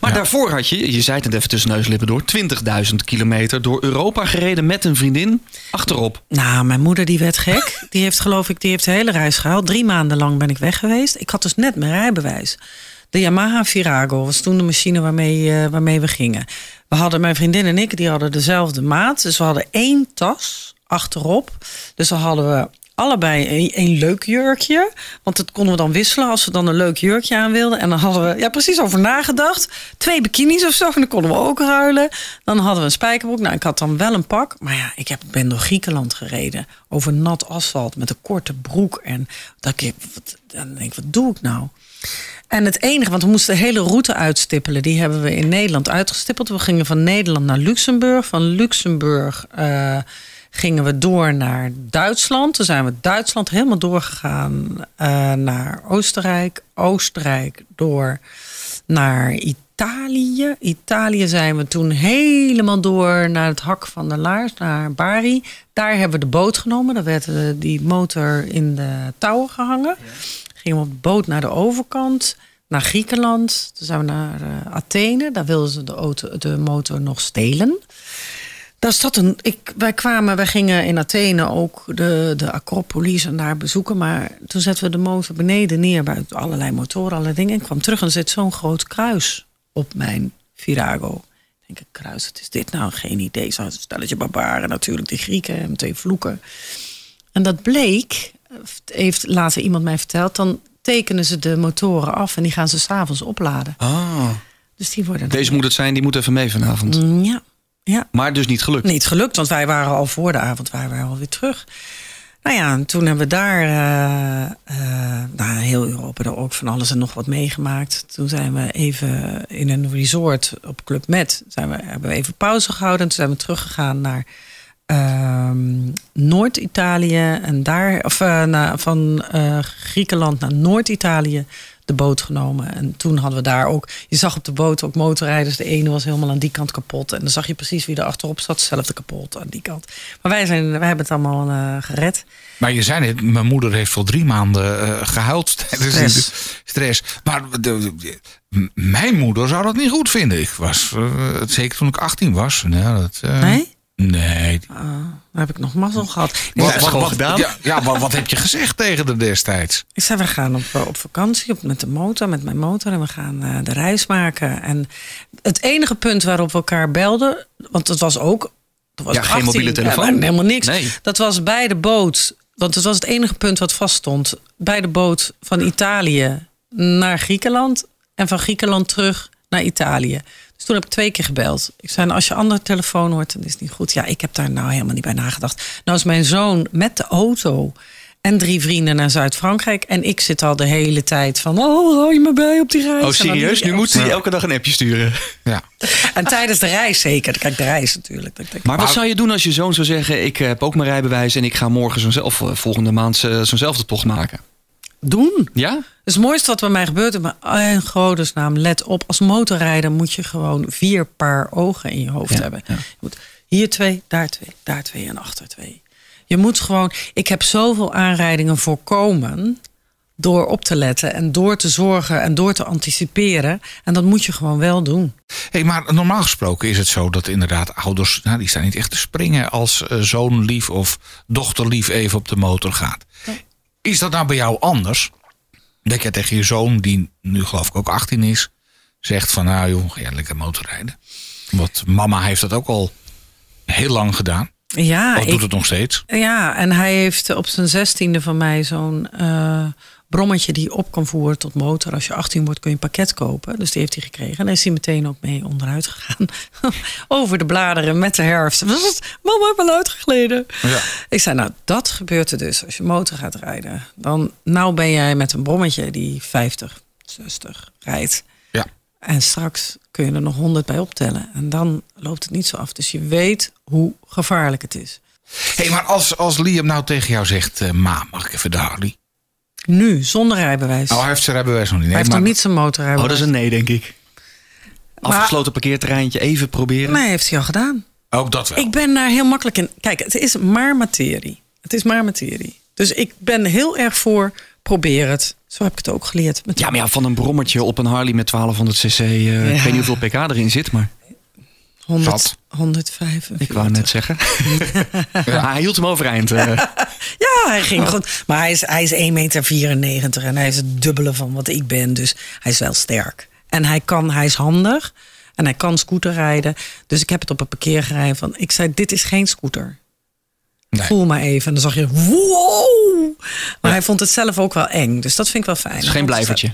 [0.00, 0.16] Maar Ja.
[0.16, 2.22] daarvoor had je, je zei het even tussen neus en lippen door,
[2.90, 6.22] 20.000 kilometer door Europa gereden met een vriendin achterop.
[6.28, 7.86] Nou, mijn moeder die werd gek.
[7.88, 9.66] Die heeft geloof ik, die heeft de hele reis gehaald.
[9.66, 11.16] Drie maanden lang ben ik weg geweest.
[11.18, 12.58] Ik had dus net mijn rijbewijs.
[13.10, 16.44] De Yamaha Virago was toen de machine waarmee, eh, waarmee we gingen.
[16.88, 19.22] We hadden, mijn vriendin en ik, die hadden dezelfde maat.
[19.22, 21.50] Dus we hadden één tas achterop.
[21.94, 22.68] Dus dan hadden we
[23.00, 24.92] allebei een, leuk jurkje.
[25.22, 27.78] Want dat konden we dan wisselen als we dan een leuk jurkje aan wilden.
[27.78, 29.68] En dan hadden we ja, precies over nagedacht.
[29.96, 30.86] Twee bikinis of zo.
[30.86, 32.08] En dan konden we ook ruilen.
[32.44, 33.40] Dan hadden we een spijkerbroek.
[33.40, 34.56] Nou, ik had dan wel een pak.
[34.58, 36.66] Maar ja, ik heb, ben door Griekenland gereden.
[36.88, 39.00] Over nat asfalt met een korte broek.
[39.04, 39.28] En
[39.60, 41.66] dat ik, wat, dan denk wat doe ik nou?
[42.48, 44.82] En het enige, want we moesten de hele route uitstippelen.
[44.82, 46.48] Die hebben we in Nederland uitgestippeld.
[46.48, 48.26] We gingen van Nederland naar Luxemburg.
[48.26, 49.98] Van Luxemburg eh,
[50.50, 52.54] gingen we door naar Duitsland.
[52.54, 56.62] Toen zijn we Duitsland helemaal doorgegaan eh, naar Oostenrijk.
[56.74, 58.18] Oostenrijk door
[58.86, 60.54] naar Italië.
[60.58, 65.44] Italië zijn we toen helemaal door naar het hak van de laars, naar Bari.
[65.72, 66.94] Daar hebben we de boot genomen.
[66.94, 69.96] Daar werd eh, die motor in de touwen gehangen.
[70.54, 72.36] Gingen we op de boot naar de overkant,
[72.68, 73.70] naar Griekenland.
[73.74, 75.30] Toen zijn we naar eh, Athene.
[75.30, 77.78] Daar wilden ze de, auto, de motor nog stelen.
[78.80, 83.36] Daar zat een, ik, wij kwamen, wij gingen in Athene ook de, de Acropolis en
[83.36, 83.96] daar bezoeken.
[83.96, 87.52] Maar toen zetten we de motor beneden neer bij allerlei motoren, allerlei dingen.
[87.52, 91.14] En ik kwam terug en zit zo'n groot kruis op mijn Virago.
[91.60, 92.92] Ik denk, een kruis, wat is dit nou?
[92.92, 93.52] Geen idee.
[93.52, 96.40] Zo'n stelletje barbaren natuurlijk, de Grieken en meteen vloeken.
[97.32, 98.32] En dat bleek,
[98.84, 102.78] heeft later iemand mij verteld, dan tekenen ze de motoren af en die gaan ze
[102.78, 103.74] s'avonds opladen.
[103.78, 104.30] Ah,
[104.76, 105.28] Dus die worden.
[105.28, 107.02] deze moet het zijn, die moet even mee vanavond.
[107.02, 107.42] Mm, Ja,
[107.90, 108.08] ja.
[108.12, 108.84] Maar dus niet gelukt.
[108.84, 111.66] Niet gelukt, want wij waren al voor de avond waren wij alweer terug.
[112.42, 116.68] Nou ja, en toen hebben we daar eh, eh, nou, heel Europa er ook van
[116.68, 118.04] alles en nog wat meegemaakt.
[118.14, 121.42] Toen zijn we even in een resort op Club Med.
[121.48, 123.00] Zijn we, hebben we even pauze gehouden.
[123.00, 124.26] En toen zijn we teruggegaan naar
[124.86, 127.38] ehm, Noord-Italië.
[127.42, 129.24] En daar, of eh, naar- van
[129.62, 131.44] Griekenland naar Noord-Italië
[131.90, 132.74] de boot genomen.
[132.74, 133.88] En toen hadden we daar ook.
[134.08, 135.56] Je zag op de boot ook motorrijders.
[135.56, 137.12] De ene was helemaal aan die kant kapot.
[137.12, 138.56] En dan zag je precies wie er achterop zat.
[138.56, 139.86] Hetzelfde kapot aan die kant.
[140.22, 142.24] Maar wij, zijn, wij hebben het allemaal eh, gered.
[142.56, 146.14] Maar je zei net, mijn moeder heeft voor drie maanden eh, gehuild tijdens Stress.
[146.14, 147.02] de stress.
[147.24, 147.92] Maar de,
[148.74, 150.40] mijn moeder zou dat niet goed vinden.
[150.40, 151.04] Ik was, eh,
[151.46, 152.64] zeker toen ik 18 was.
[152.66, 153.74] Nou, dat, Nee?
[154.08, 154.60] Nee.
[155.32, 156.30] Daar heb ik nog mazzel gehad.
[156.54, 157.38] Ik Wat- zei, wat- gedaan?
[157.38, 159.84] Ja, ja wat, wat heb je gezegd tegen de destijds?
[159.92, 162.92] ik zei, we gaan op, eh, op vakantie op, met de motor, met mijn motor.
[162.92, 164.62] En we gaan eh, de reis maken.
[164.62, 164.88] En
[165.42, 167.46] het enige punt waarop we elkaar belden...
[167.70, 168.52] Want het was ook...
[168.94, 170.14] het was Ja, geen mobiele telefoon.
[170.14, 170.66] Ja, helemaal niks.
[170.66, 170.92] Nee.
[171.02, 172.34] Dat was bij de boot.
[172.54, 174.34] Want het was het enige punt wat vaststond.
[174.56, 177.84] Bij de boot van Italië naar Griekenland.
[178.14, 180.20] En van Griekenland terug naar Italië.
[180.60, 181.70] Dus toen heb ik twee keer gebeld.
[181.80, 183.92] Ik zei, nou, als je andere telefoon hoort, dan is het niet goed.
[183.92, 185.80] Ja, ik heb daar nou helemaal niet bij nagedacht.
[185.84, 187.72] Nou is mijn zoon met de auto
[188.20, 189.82] en drie vrienden naar Zuid-Frankrijk.
[189.82, 192.82] En ik zit al de hele tijd van, oh, hou je me bij op die
[192.82, 193.04] reis?
[193.04, 193.62] Oh, serieus?
[193.62, 195.12] Nu moet hij elke dag een appje sturen.
[195.44, 195.62] Ja.
[196.14, 197.38] En tijdens de reis zeker.
[197.38, 198.36] Kijk, de reis natuurlijk.
[198.36, 200.24] Dat ik denk, Maar wat zou je doen als je zoon zou zeggen...
[200.24, 203.42] ik heb ook mijn rijbewijs en ik ga morgen zo'n, of eh, volgende maand eh,
[203.42, 204.40] zo'nzelfde tocht maken?
[205.00, 205.48] Doen.
[205.52, 205.78] Ja?
[206.04, 209.04] Het mooiste wat bij mij gebeurt, maar in godesnaam, let op.
[209.06, 212.62] Als motorrijder moet je gewoon vier paar ogen in je hoofd Ja, hebben.
[212.66, 212.74] ja.
[212.74, 215.82] Je moet hier twee, daar twee, daar twee en achter twee.
[216.26, 219.58] Je moet gewoon, ik heb zoveel aanrijdingen voorkomen
[220.16, 223.60] door op te letten en door te zorgen en door te anticiperen.
[223.84, 225.12] En dat moet je gewoon wel doen.
[225.50, 228.20] Hey, maar normaal gesproken is het zo dat inderdaad ouders...
[228.24, 232.18] Nou, die staan niet echt te springen als eh, zoon lief of dochter lief even
[232.18, 233.04] op de motor gaat.
[233.82, 235.10] Is dat nou bij jou anders?
[235.82, 238.48] Dat je tegen je zoon, die nu geloof ik ook 18 is...
[239.00, 240.98] zegt van nou joh, ga jij lekker motorrijden.
[241.50, 242.92] Want mama heeft dat ook al
[243.64, 244.50] heel lang gedaan.
[244.66, 246.04] Ja, Of ik, doet het nog steeds.
[246.06, 249.66] Ja, en hij heeft op zijn zestiende van mij zo'n eh,
[250.10, 251.92] brommetje die op kan voeren tot motor.
[251.92, 253.58] Als je 18 wordt kun je een pakket kopen.
[253.58, 254.36] Dus die heeft hij gekregen.
[254.36, 256.26] En daar is hij meteen ook mee onderuit gegaan.
[257.08, 258.64] Over de bladeren met de herfst.
[259.22, 260.46] Mama, ben uitgegleden.
[260.62, 260.80] Ja.
[261.08, 263.86] Ik zei, nou, dat gebeurt er dus als je motor gaat rijden.
[263.94, 268.22] Dan, nou ben jij met een brommetje die 50, 60 rijdt.
[268.50, 268.66] Ja.
[268.98, 271.30] En straks kun je er nog 100 bij optellen.
[271.34, 272.72] En dan loopt het niet zo af.
[272.72, 275.00] Dus je weet hoe gevaarlijk het is.
[275.56, 277.60] hey, maar als, als Liam nou tegen jou zegt...
[277.60, 278.96] eh, ma, mag ik even de Harley?
[279.66, 280.88] Nu, zonder rijbewijs.
[280.88, 281.88] Nou, hij heeft zijn rijbewijs nog niet.
[281.88, 283.08] hij heeft maar- nog niet zijn Oh, motorrijbewijs.
[283.08, 283.94] dat is een nee, denk ik.
[285.00, 286.92] Afgesloten parkeerterreintje, even proberen.
[286.92, 287.84] Nee, heeft hij al gedaan.
[288.10, 288.58] Ook dat wel.
[288.58, 289.68] Ik ben daar heel makkelijk in.
[289.80, 291.40] Kijk, het is maar materie.
[291.60, 292.58] Het is maar materie.
[292.74, 295.36] Dus ik ben heel erg voor, probeer het.
[295.46, 296.46] Zo heb ik het ook geleerd.
[296.46, 298.98] Met Ja, maar ja, van een brommertje op een Harley met 1200 cc.
[298.98, 300.88] eh, Ik weet niet hoeveel pk erin zit, maar
[301.90, 302.36] 100, Zat.
[302.48, 303.38] 145.
[303.48, 304.16] ik wou net zeggen.
[305.24, 305.50] ja.
[305.52, 306.30] hij hield hem overeind.
[306.30, 306.46] eh.
[307.18, 308.22] Ja, hij ging goed.
[308.26, 308.92] Maar hij is, hij is
[309.72, 311.94] 1,94 meter en hij is het dubbele van wat ik ben.
[311.94, 313.28] Dus hij is wel sterk.
[313.48, 314.94] En hij, kan, hij is handig
[315.34, 316.54] en hij kan scooter rijden.
[316.86, 318.34] Dus ik heb het op een parkeergerij van...
[318.36, 319.78] Ik zei, dit is geen scooter.
[320.70, 320.86] Nee.
[320.86, 321.46] Voel maar even.
[321.46, 323.20] En dan zag je, wow!
[323.60, 325.00] Maar hij vond het zelf ook wel eng.
[325.00, 325.74] Dus dat vind ik wel fijn.
[325.74, 326.52] Het is geen blijvertje.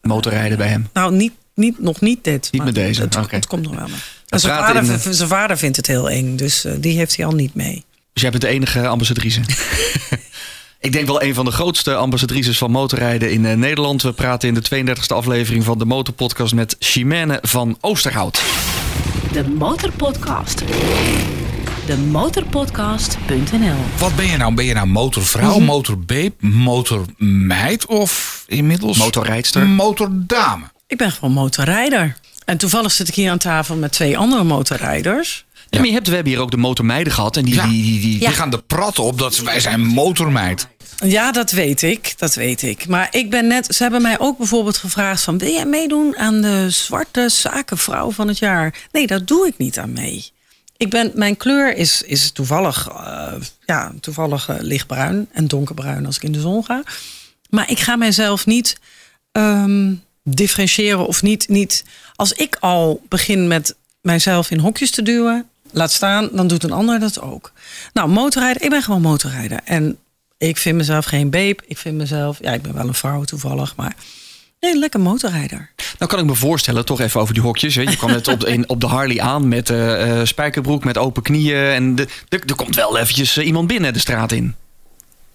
[0.00, 0.88] Motorrijden bij hem.
[0.92, 2.48] Nou, niet, niet, nog niet dit.
[2.52, 3.34] Niet met deze, Het, oké.
[3.34, 3.88] het komt nog wel.
[3.88, 4.04] Maar.
[4.26, 6.36] Zijn, vader, de- zijn vader vindt het heel eng.
[6.36, 7.84] Dus eh, die heeft hij al niet mee.
[8.12, 9.40] Dus jij bent de enige ambassadrice.
[10.80, 14.02] Ik denk wel een van de grootste ambassadrices van motorrijden in eh, Nederland.
[14.02, 18.42] We praten in de 32e aflevering van de Motorpodcast met Chimène van Oosterhout.
[19.32, 20.58] De Motorpodcast.
[21.86, 24.54] De Motorpodcast.nl Wat ben je nou?
[24.54, 29.66] Ben je nou motorvrouw, motorbeep, motormeid of inmiddels Motorrijdster.
[29.66, 30.64] motordame?
[30.86, 32.16] Ik ben gewoon motorrijder.
[32.46, 35.44] En toevallig zit ik hier aan tafel met twee andere motorrijders.
[35.68, 37.36] Ja, maar je hebt, we hebben hier ook de motormeiden gehad.
[37.36, 37.66] En die, Ja.
[37.68, 40.66] die, die, die- Die gaan de prat op dat wij zijn motormeid.
[41.04, 42.14] Ja, dat weet ik.
[42.16, 42.86] Dat weet ik.
[42.88, 43.74] Maar ik ben net.
[43.74, 48.28] Ze hebben mij ook bijvoorbeeld gevraagd: van, wil jij meedoen aan de zwarte zakenvrouw van
[48.28, 48.74] het jaar?
[48.92, 50.30] Nee, daar doe ik niet aan mee.
[50.76, 53.32] ik ben, mijn kleur is, is toevallig, eh,
[53.66, 56.82] ja, toevallig eh, lichtbruin en donkerbruin als ik in de zon ga.
[57.50, 58.76] Maar ik ga mijzelf niet
[59.32, 59.92] ehm,
[60.34, 61.84] differentiëren of niet, niet.
[62.16, 66.72] Als ik al begin met mijzelf in hokjes te duwen, laat staan, dan doet een
[66.72, 67.52] ander dat ook.
[67.92, 69.60] Nou, motorrijden, ik ben gewoon motorrijder.
[69.64, 69.96] En
[70.38, 71.56] ik vind mezelf geen babe.
[71.66, 73.94] Ik vind mezelf, ja, ik ben wel een vrouw toevallig, maar
[74.60, 75.70] nee, lekker motorrijder.
[75.98, 77.74] Nou kan ik me voorstellen, toch even over die hokjes.
[77.74, 77.80] Hè.
[77.82, 81.22] Je kwam net op, in, op de Harley aan met eh, eh, spijkerbroek, met open
[81.22, 81.56] knieën.
[81.72, 84.54] En de, de- er komt wel eventjes eh, iemand binnen de straat in.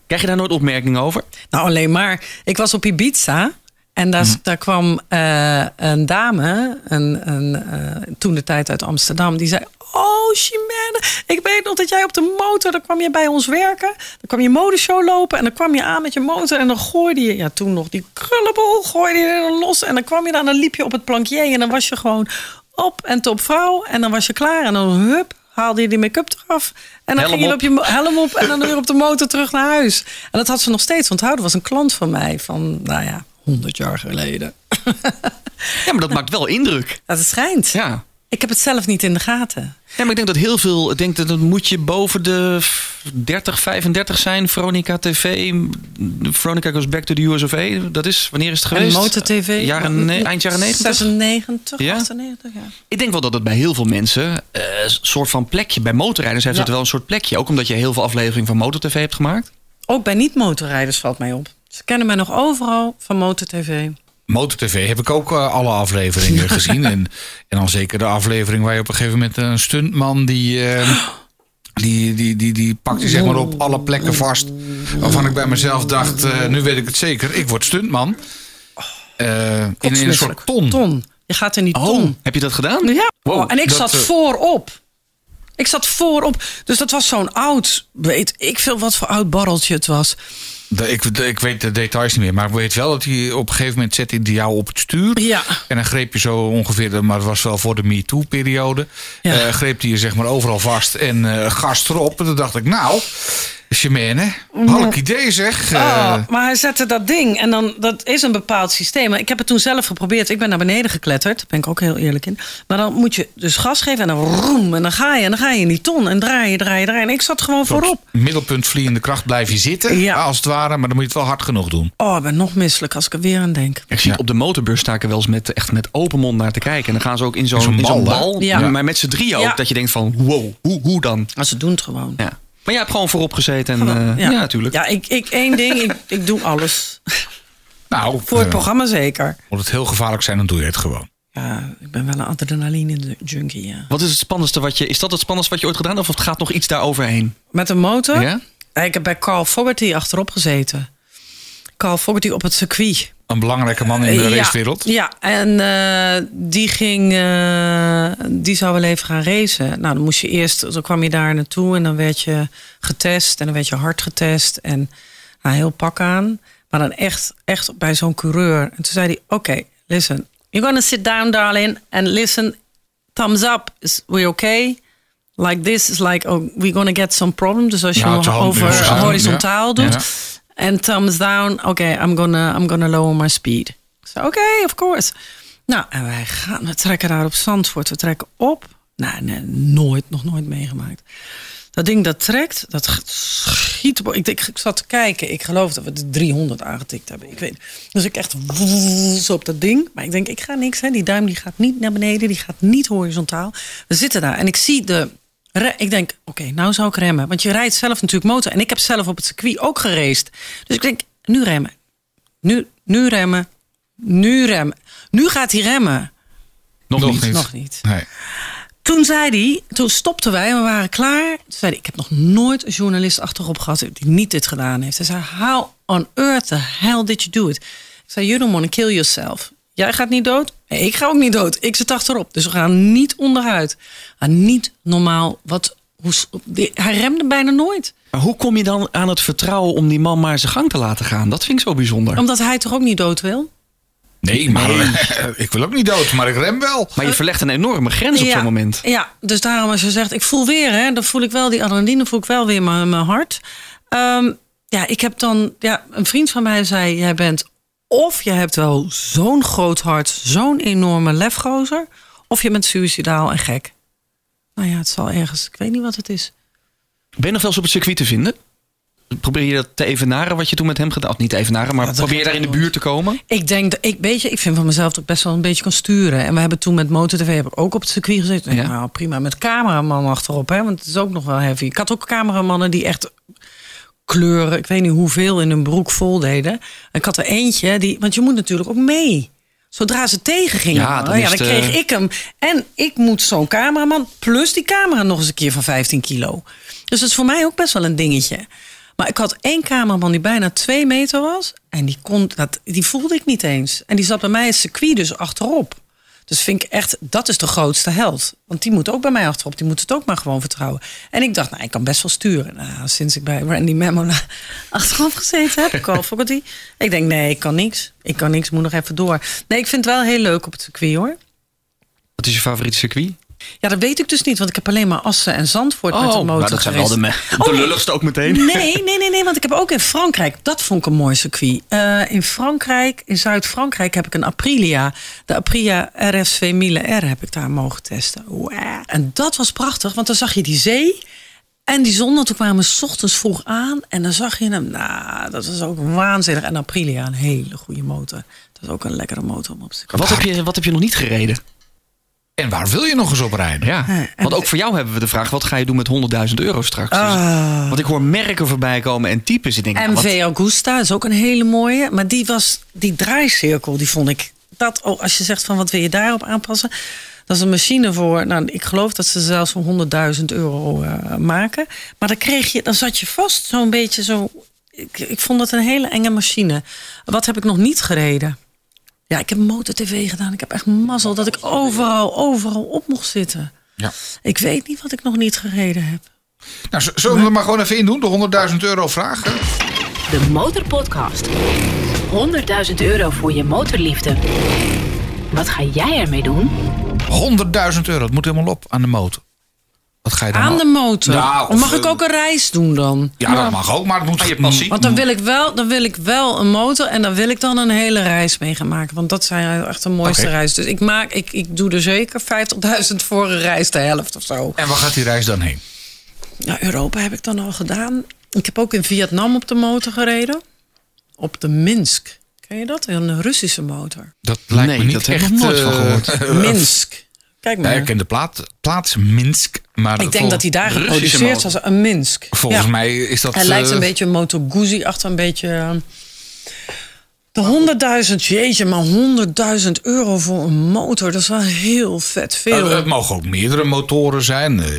[0.08, 1.24] Krijg je daar nooit opmerkingen over?
[1.50, 2.24] Nou, alleen maar.
[2.44, 3.52] Ik was op Ibiza.
[3.94, 9.38] En daar, daar kwam eh, een dame, een, een, eh, toen de tijd uit Amsterdam,
[9.38, 9.62] die zei:
[9.94, 13.48] Oh, Chimène, ik weet nog dat jij op de motor, dan kwam je bij ons
[13.48, 13.94] werken.
[13.98, 16.60] Dan kwam je modeshow lopen en dan kwam je aan met je motor.
[16.60, 19.84] En dan gooide je, ja, toen nog die krullenbol, gooide je er los.
[19.84, 21.40] En dan kwam je daar en dan liep je op het plankje.
[21.40, 22.28] En dan was je gewoon
[22.76, 23.84] op en top vrouw.
[23.84, 24.66] En dan was je klaar.
[24.66, 26.74] En dan hup, haalde je die make-up eraf.
[27.06, 27.62] En dan Helm ging je op.
[27.62, 30.04] je helm op en dan weer op de motor terug naar huis.
[30.24, 31.44] En dat had ze nog steeds onthouden.
[31.44, 34.54] was een klant van mij van, nou ja, 100 jaar geleden.
[35.86, 37.02] Ja, maar dat maakt wel indruk.
[37.06, 37.70] Dat het schijnt.
[37.70, 38.04] Ja.
[38.30, 39.76] Ik heb het zelf niet in de gaten.
[39.86, 40.92] Ja, maar ik denk dat heel veel.
[40.92, 42.60] Ik denk dat dan moet je boven de
[43.14, 44.48] 30, 35 zijn.
[44.50, 45.54] Veronica TV.
[46.24, 47.70] Veronica goes back to the US of A.
[47.92, 48.96] Dat is, wanneer is het geweest?
[48.96, 49.66] En Motor TV.
[49.66, 50.96] Jaren, eind jaren 90?
[50.96, 51.96] 96, Ja?
[51.96, 52.62] 98, ja.
[52.88, 55.82] Ik denk wel dat het bij heel veel mensen eh, een soort van plekje.
[55.82, 56.62] Bij motorrijders heeft Ja.
[56.64, 57.38] het wel een soort plekje.
[57.38, 59.52] Ook omdat je heel veel afleveringen van Motor TV hebt gemaakt.
[59.86, 61.48] Ook bij niet-motorrijders valt mij op.
[61.72, 63.90] Ze kennen mij nog overal van Motor TV.
[64.26, 66.86] Motor TV heb ik ook eh, alle afleveringen gezien.
[66.86, 67.08] En,
[67.48, 70.66] en dan zeker de aflevering waar je op een gegeven moment een stuntman die.
[70.74, 71.06] eh,
[71.74, 74.48] die, die, die, die pakt je zeg maar op alle plekken vast.
[75.00, 78.16] Waarvan ik bij mezelf dacht, eh, nu weet ik het zeker, ik word stuntman.
[79.18, 80.70] In, in een soort ton.
[80.70, 81.04] Ton.
[81.26, 82.18] Je gaat in die Oh, ton.
[82.22, 82.94] heb je dat gedaan?
[82.94, 83.12] Ja.
[83.22, 84.80] Wow, Oh, en ik dat, zat voorop.
[85.56, 86.44] Ik zat voorop.
[86.64, 90.16] Dus dat was zo'n oud, weet ik veel wat voor oud barreltje het was.
[90.88, 93.56] Ik, ik weet de details niet meer, maar ik weet wel dat hij op een
[93.56, 95.20] gegeven moment zette hij jou op het stuur.
[95.20, 95.44] Ja.
[95.68, 98.88] En dan greep je zo ongeveer, de- maar het was wel voor de MeToo-periode.
[99.22, 99.34] Ja.
[99.40, 102.20] eh, greep hij je zeg maar overal vast en eh gas erop.
[102.20, 103.02] En toen dacht ik, nou,
[103.76, 104.34] Chimène,
[104.66, 105.72] halk idee zeg.
[105.74, 109.10] Eh, Oh, maar hij zette dat ding en dan, dat is een bepaald systeem.
[109.10, 110.30] Maar Ik heb het toen zelf geprobeerd.
[110.30, 111.38] Ik ben naar beneden gekletterd.
[111.38, 112.38] Daar ben ik ook heel eerlijk in.
[112.68, 114.74] Maar dan moet je dus gas geven en dan roem.
[114.74, 116.80] En dan ga je en dan ga je in die ton en draai je, draai
[116.80, 117.06] je, draai je.
[117.08, 118.00] En ik zat gewoon op voorop.
[118.12, 120.24] middelpunt vliegende kracht blijf je zitten, Ja.
[120.24, 120.78] als het ware.
[120.78, 121.92] Maar dan moet je het wel hard genoeg doen.
[121.98, 123.84] Oh, ik ben nog misselijk als ik er weer aan denk.
[123.88, 124.18] Ik zie Ja.
[124.18, 126.60] op de motorbeurs sta ik er wel eens met, echt met open mond naar te
[126.60, 126.86] kijken.
[126.88, 128.42] En dan gaan ze ook in zo'n In zo'n in zo'n bal, bal.
[128.42, 128.60] Ja.
[128.70, 129.44] Maar met z'n drieën ook.
[129.44, 129.54] Ja.
[129.56, 131.28] Dat je denkt van, wow, hoe, hoe dan?
[131.36, 132.14] Als ze doen het gewoon.
[132.18, 132.40] Ja.
[132.64, 133.80] Maar jij hebt gewoon voorop gezeten.
[133.80, 134.30] En, eh, ja.
[134.30, 134.74] natuurlijk.
[134.74, 135.82] Ja, ik, ik, één ding.
[135.82, 137.02] Ik, ik doe alles.
[137.90, 139.36] Nou, Voor het eh, programma zeker.
[139.50, 141.10] moet het heel gevaarlijk zijn, dan doe je het gewoon.
[141.32, 143.86] Ja, ik ben wel een adrenaline junkie, ja.
[143.88, 144.88] Wat is het spannendste wat je...
[144.88, 146.10] Is dat het spannendste wat je ooit gedaan hebt?
[146.10, 147.36] Of het gaat nog iets daaroverheen?
[147.52, 148.22] Met een motor?
[148.22, 148.40] Ja?
[148.74, 150.90] Ik heb bij Carl Fogarty achterop gezeten.
[151.78, 153.14] Carl Fogarty op het circuit.
[153.32, 154.84] Een belangrijke man in de Ja, racewereld.
[154.86, 159.82] Ja, en eh, die ging, eh, die zou wel even gaan racen.
[159.82, 162.48] Nou, dan moest je eerst, dan kwam je daar naartoe en dan werd je
[162.80, 164.90] getest en dan werd je hard getest en
[165.42, 166.40] nou, heel pak aan.
[166.70, 168.62] Maar dan echt, echt bij zo'n coureur.
[168.62, 172.56] En toen zei hij, oké, listen, you're gonna sit down, darling, and listen,
[173.14, 174.80] thumbs up, is we okay?
[175.36, 177.70] Like this is like, oh, we're gonna get some problem.
[177.70, 179.74] Dus als je Ja, hem over horizontaal ja.
[179.74, 180.04] doet.
[180.62, 183.74] En thumbs down, oké, I'm, gonna, I'm gonna lower my speed.
[184.02, 185.14] Zei, oké, of course.
[185.66, 187.90] Nou, en wij gaan, we trekken daar op Zandvoort.
[187.90, 188.68] We trekken op.
[188.96, 191.02] Nou, nee, nooit, nog nooit meegemaakt.
[191.72, 194.00] Dat ding dat trekt, dat schiet.
[194.00, 195.32] Ik, ik, ik zat te kijken.
[195.32, 197.32] Ik geloof dat we de 300 aangetikt hebben.
[197.32, 197.58] Ik weet.
[197.92, 198.36] Dus ik echt
[199.22, 199.90] zo op dat ding.
[199.94, 200.82] Maar ik denk, ik ga niks.
[200.82, 200.90] Hè.
[200.90, 202.28] Die duim die gaat niet naar beneden.
[202.28, 203.54] Die gaat niet horizontaal.
[203.88, 205.10] We zitten daar en ik zie de.
[205.52, 207.28] Re- Ik denk, oké, nou zou ik remmen.
[207.28, 208.52] Want je rijdt zelf natuurlijk motor.
[208.52, 210.30] En ik heb zelf op het circuit ook geraced.
[210.64, 211.72] Dus ik denk, nu remmen.
[212.40, 213.48] Nu, nu remmen.
[213.96, 214.78] Nu remmen.
[215.12, 216.12] Nu gaat hij remmen.
[216.88, 217.22] Nog, Nog niet.
[217.22, 217.34] niet.
[217.34, 217.80] Nog niet.
[217.82, 218.04] Nee.
[218.82, 221.38] Toen zei hij, toen stopten wij en we waren klaar.
[221.38, 224.82] Toen zei hij, ik heb nog nooit een journalist achterop gehad die niet dit gedaan
[224.82, 224.98] heeft.
[224.98, 227.56] Hij zei, how on earth the hell did you do it?
[227.58, 227.64] Ik
[228.06, 229.52] zei, you don't want to kill yourself.
[229.74, 230.54] Jij gaat niet dood?
[230.68, 231.58] Nee, ik ga ook niet dood.
[231.60, 232.34] Ik zit achterop.
[232.34, 233.78] Dus we gaan niet onderuit.
[234.20, 235.40] Maar niet normaal.
[235.44, 236.12] Wat, hoe,
[236.44, 237.94] die- hij remde bijna nooit.
[238.12, 240.78] Maar hoe kom je dan aan het vertrouwen om die man maar zijn gang te
[240.78, 241.30] laten gaan?
[241.30, 242.18] Dat vind ik zo bijzonder.
[242.18, 243.52] Omdat hij toch ook niet dood wil?
[244.20, 244.70] Nee, maar
[245.36, 246.90] ik wil ook niet dood, maar ik rem wel.
[246.96, 248.80] Maar je verlegt een enorme grens op zo'n moment.
[248.84, 251.64] Ja, dus daarom als je zegt, ik voel weer, hè, dan voel ik wel die
[251.64, 253.40] adrenaline, voel ik wel weer mijn, mijn hart.
[253.90, 254.32] Ehm,
[254.68, 257.44] ja, ik heb dan, ja, een vriend van mij zei, jij bent
[257.92, 261.88] of je hebt wel zo'n groot hart, zo'n enorme lefgozer,
[262.28, 263.74] of je bent suicidaal en gek.
[264.56, 266.34] Nou ja, het zal ergens, ik weet niet wat het is.
[267.10, 268.36] Ben je nog wel eens op het circuit te vinden?
[269.20, 271.10] Probeer je dat te evenaren wat je toen met hem gedaan?
[271.10, 273.22] Of niet te evenaren, maar Ja, probeer je daar in de buurt te komen?
[273.26, 275.42] Ik denk, dat, ik, weet je, ik vind van mezelf dat ik best wel een
[275.42, 276.26] beetje kan sturen.
[276.26, 278.56] En we hebben toen met heb ik ook op het circuit gezeten.
[278.56, 278.68] Ja.
[278.68, 281.66] Nou, prima, met cameraman achterop, hè, want het is ook nog wel heavy.
[281.66, 283.12] Ik had ook cameramannen die echt
[284.12, 286.60] kleuren, ik weet niet hoeveel, in hun broek vol deden.
[286.92, 289.30] Ik had er eentje, die, want je moet natuurlijk ook mee.
[289.70, 292.10] Zodra ze tegen gingen, Ja, dan ja, kreeg eh, ik hem.
[292.40, 296.44] En ik moet zo'n cameraman, plus die camera nog eens een keer van 15 kilo.
[296.86, 298.46] Dus dat is voor mij ook best wel een dingetje.
[298.96, 301.54] Maar ik had één cameraman die bijna twee meter was.
[301.70, 303.84] En die, kon, dat, die voelde ik niet eens.
[303.86, 305.76] En die zat bij mij het circuit dus achterop.
[306.26, 308.34] Dus vind ik echt, dat is de grootste held.
[308.46, 309.58] Want die moet ook bij mij achterop.
[309.58, 310.82] Die moet het ook maar gewoon vertrouwen.
[311.10, 312.56] En ik dacht, nou, ik kan best wel sturen.
[312.56, 314.22] Nou, sinds ik bij Randy Memola
[314.70, 316.42] achterop gezeten heb, Carl Fogarty.
[316.78, 317.92] Ik denk, nee, ik kan niks.
[318.02, 319.22] Ik kan niks, moet nog even door.
[319.48, 321.18] Nee, ik vind het wel heel leuk op het circuit, hoor.
[322.16, 323.14] Wat is je favoriete circuit?
[323.60, 326.02] Ja, dat weet ik dus niet, want ik heb alleen maar Assen en Zandvoort met
[326.02, 328.46] de motor nou, dat zijn wel de, me- Oh, de lulligste ook meteen.
[328.46, 331.16] Nee, nee, nee, nee, want ik heb ook in Frankrijk, dat vond ik een mooi
[331.16, 331.62] circuit.
[331.68, 334.94] Eh, in Frankrijk, in Zuid-Frankrijk heb ik een Aprilia.
[335.26, 338.24] De Aprilia RSV 1000 R heb ik daar mogen testen.
[338.28, 338.54] Wow.
[338.86, 341.00] En dat was prachtig, want dan zag je die zee
[341.64, 342.18] en die zon.
[342.18, 344.70] En toen kwamen we 's ochtends vroeg aan en dan zag je hem.
[344.70, 346.44] Nou, dat was ook waanzinnig.
[346.44, 348.24] En Aprilia, een hele goede motor.
[348.54, 350.02] Dat is ook een lekkere motor om op te circuit.
[350.02, 351.38] Wat heb, je, wat heb je nog niet gereden?
[352.42, 353.68] En waar wil je nog eens op rijden?
[353.68, 356.34] Ja, want ook voor jou hebben we de vraag: wat ga je doen met 100.000
[356.40, 356.90] euro straks?
[356.90, 357.68] Dus- Ah.
[357.68, 359.58] want ik hoor merken voorbij komen en types.
[359.58, 361.90] Ik denk, nou, wat- MV Augusta is ook een hele mooie.
[361.92, 364.32] Maar die was, die draaicirkel, die vond ik.
[364.58, 366.70] Dat, oh, als je zegt van wat wil je daarop aanpassen.
[367.26, 371.16] Dat is een machine voor, nou, ik geloof dat ze zelfs voor 100.000 euro eh,
[371.16, 371.66] maken.
[371.98, 374.30] Maar dan kreeg je, dan zat je vast zo'n beetje zo.
[374.72, 376.64] Ik, ik vond het een hele enge machine.
[377.06, 378.38] Wat heb ik nog niet gereden?
[379.12, 380.34] Ja, ik heb motor-tv gedaan.
[380.34, 383.52] Ik heb echt mazzel dat ik overal, overal op mocht zitten.
[383.76, 383.92] Ja.
[384.22, 386.00] Ik weet niet wat ik nog niet gereden heb.
[386.70, 388.00] Nou, zullen we er maar gewoon even in doen?
[388.00, 389.22] De 100.000 euro vraag.
[390.12, 391.28] De Motorpodcast.
[392.70, 394.16] 100.000 euro voor je motorliefde.
[395.32, 396.50] Wat ga jij ermee doen?
[397.74, 398.04] 100.000 euro.
[398.04, 399.24] Het moet helemaal op aan de motor.
[400.02, 401.14] Wat ga je dan Aan de motor.
[401.14, 403.12] Nou, Of mag ik ook een reis doen dan?
[403.18, 404.22] Ja, dat mag ook, maar het moet...
[404.28, 404.70] Je passie.
[404.70, 407.40] Want dan wil, ik wel, dan wil ik wel een motor en dan wil ik
[407.40, 408.96] dan een hele reis mee gaan maken.
[408.96, 410.54] Want dat zijn echt de mooiste reis.
[410.54, 414.24] Dus ik, maak, ik, ik doe er zeker 50.000 voor een reis, de helft of
[414.24, 414.54] zo.
[414.56, 415.60] En waar gaat die reis dan heen?
[416.38, 418.04] Ja, Europa heb ik dan al gedaan.
[418.30, 420.42] Ik heb ook in Vietnam op de motor gereden.
[421.16, 422.20] Op de Minsk.
[422.48, 422.88] Ken je dat?
[422.88, 424.14] Een Russische motor.
[424.22, 425.32] Dat lijkt Nee, me niet dat heb ik echt...
[425.32, 426.34] nog nooit van eh, gehoord.
[426.42, 427.06] Minsk.
[427.42, 427.76] Kijk Ja, maar.
[427.78, 429.62] ik ken de plaat, plaats Minsk.
[429.74, 432.28] Maar ik denk dat hij daar geproduceerd als een Minsk.
[432.30, 432.70] Volgens Ja.
[432.70, 433.36] mij is dat...
[433.36, 435.48] Hij lijkt eh, een beetje een Moto Guzzi achter een beetje.
[435.48, 435.72] eh,
[437.32, 437.42] De
[438.10, 442.70] 100.000, jeetje, maar 100.000 euro voor een motor, dat is wel heel vet veel.
[442.70, 444.60] eh, het mogen ook meerdere motoren zijn.
[444.64, 444.70] Eh,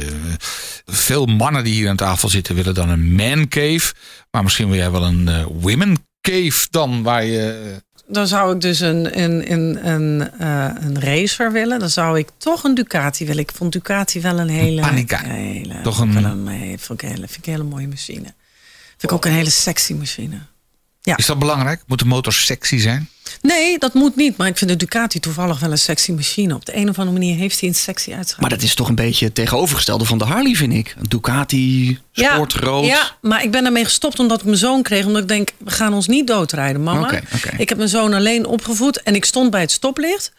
[0.86, 3.92] veel mannen die hier aan tafel zitten willen dan een man cave.
[4.30, 7.74] Maar misschien wil jij wel een women cave dan, waar je...
[8.06, 11.78] Dan zou ik dus een, een, een, een, eh, een racer willen.
[11.78, 13.42] Dan zou ik toch een Ducati willen.
[13.42, 14.80] Ik vond Ducati wel een hele...
[14.80, 15.28] Panigale.
[15.28, 16.48] hele Toch een- wel een,
[16.98, 18.34] ik een hele, vind ik een hele mooie machine.
[18.88, 20.38] Vind ik ook een hele sexy machine.
[21.02, 21.16] Ja.
[21.16, 21.82] Is dat belangrijk?
[21.86, 23.08] Moet de motor sexy zijn?
[23.40, 24.36] Nee, dat moet niet.
[24.36, 26.54] Maar ik vind de Ducati toevallig wel een sexy machine.
[26.54, 28.40] Op de een of andere manier heeft hij een sexy uitstraling.
[28.40, 30.94] Maar dat is toch een beetje het tegenovergestelde van de Harley, vind ik.
[30.98, 32.84] Een Ducati, sportrood.
[32.86, 35.06] Ja, maar ik ben daarmee gestopt omdat ik mijn zoon kreeg.
[35.06, 37.20] Omdat ik denk, we gaan ons niet doodrijden, mama.
[37.56, 39.02] Ik heb mijn zoon alleen opgevoed.
[39.02, 40.32] En ik stond bij het stoplicht.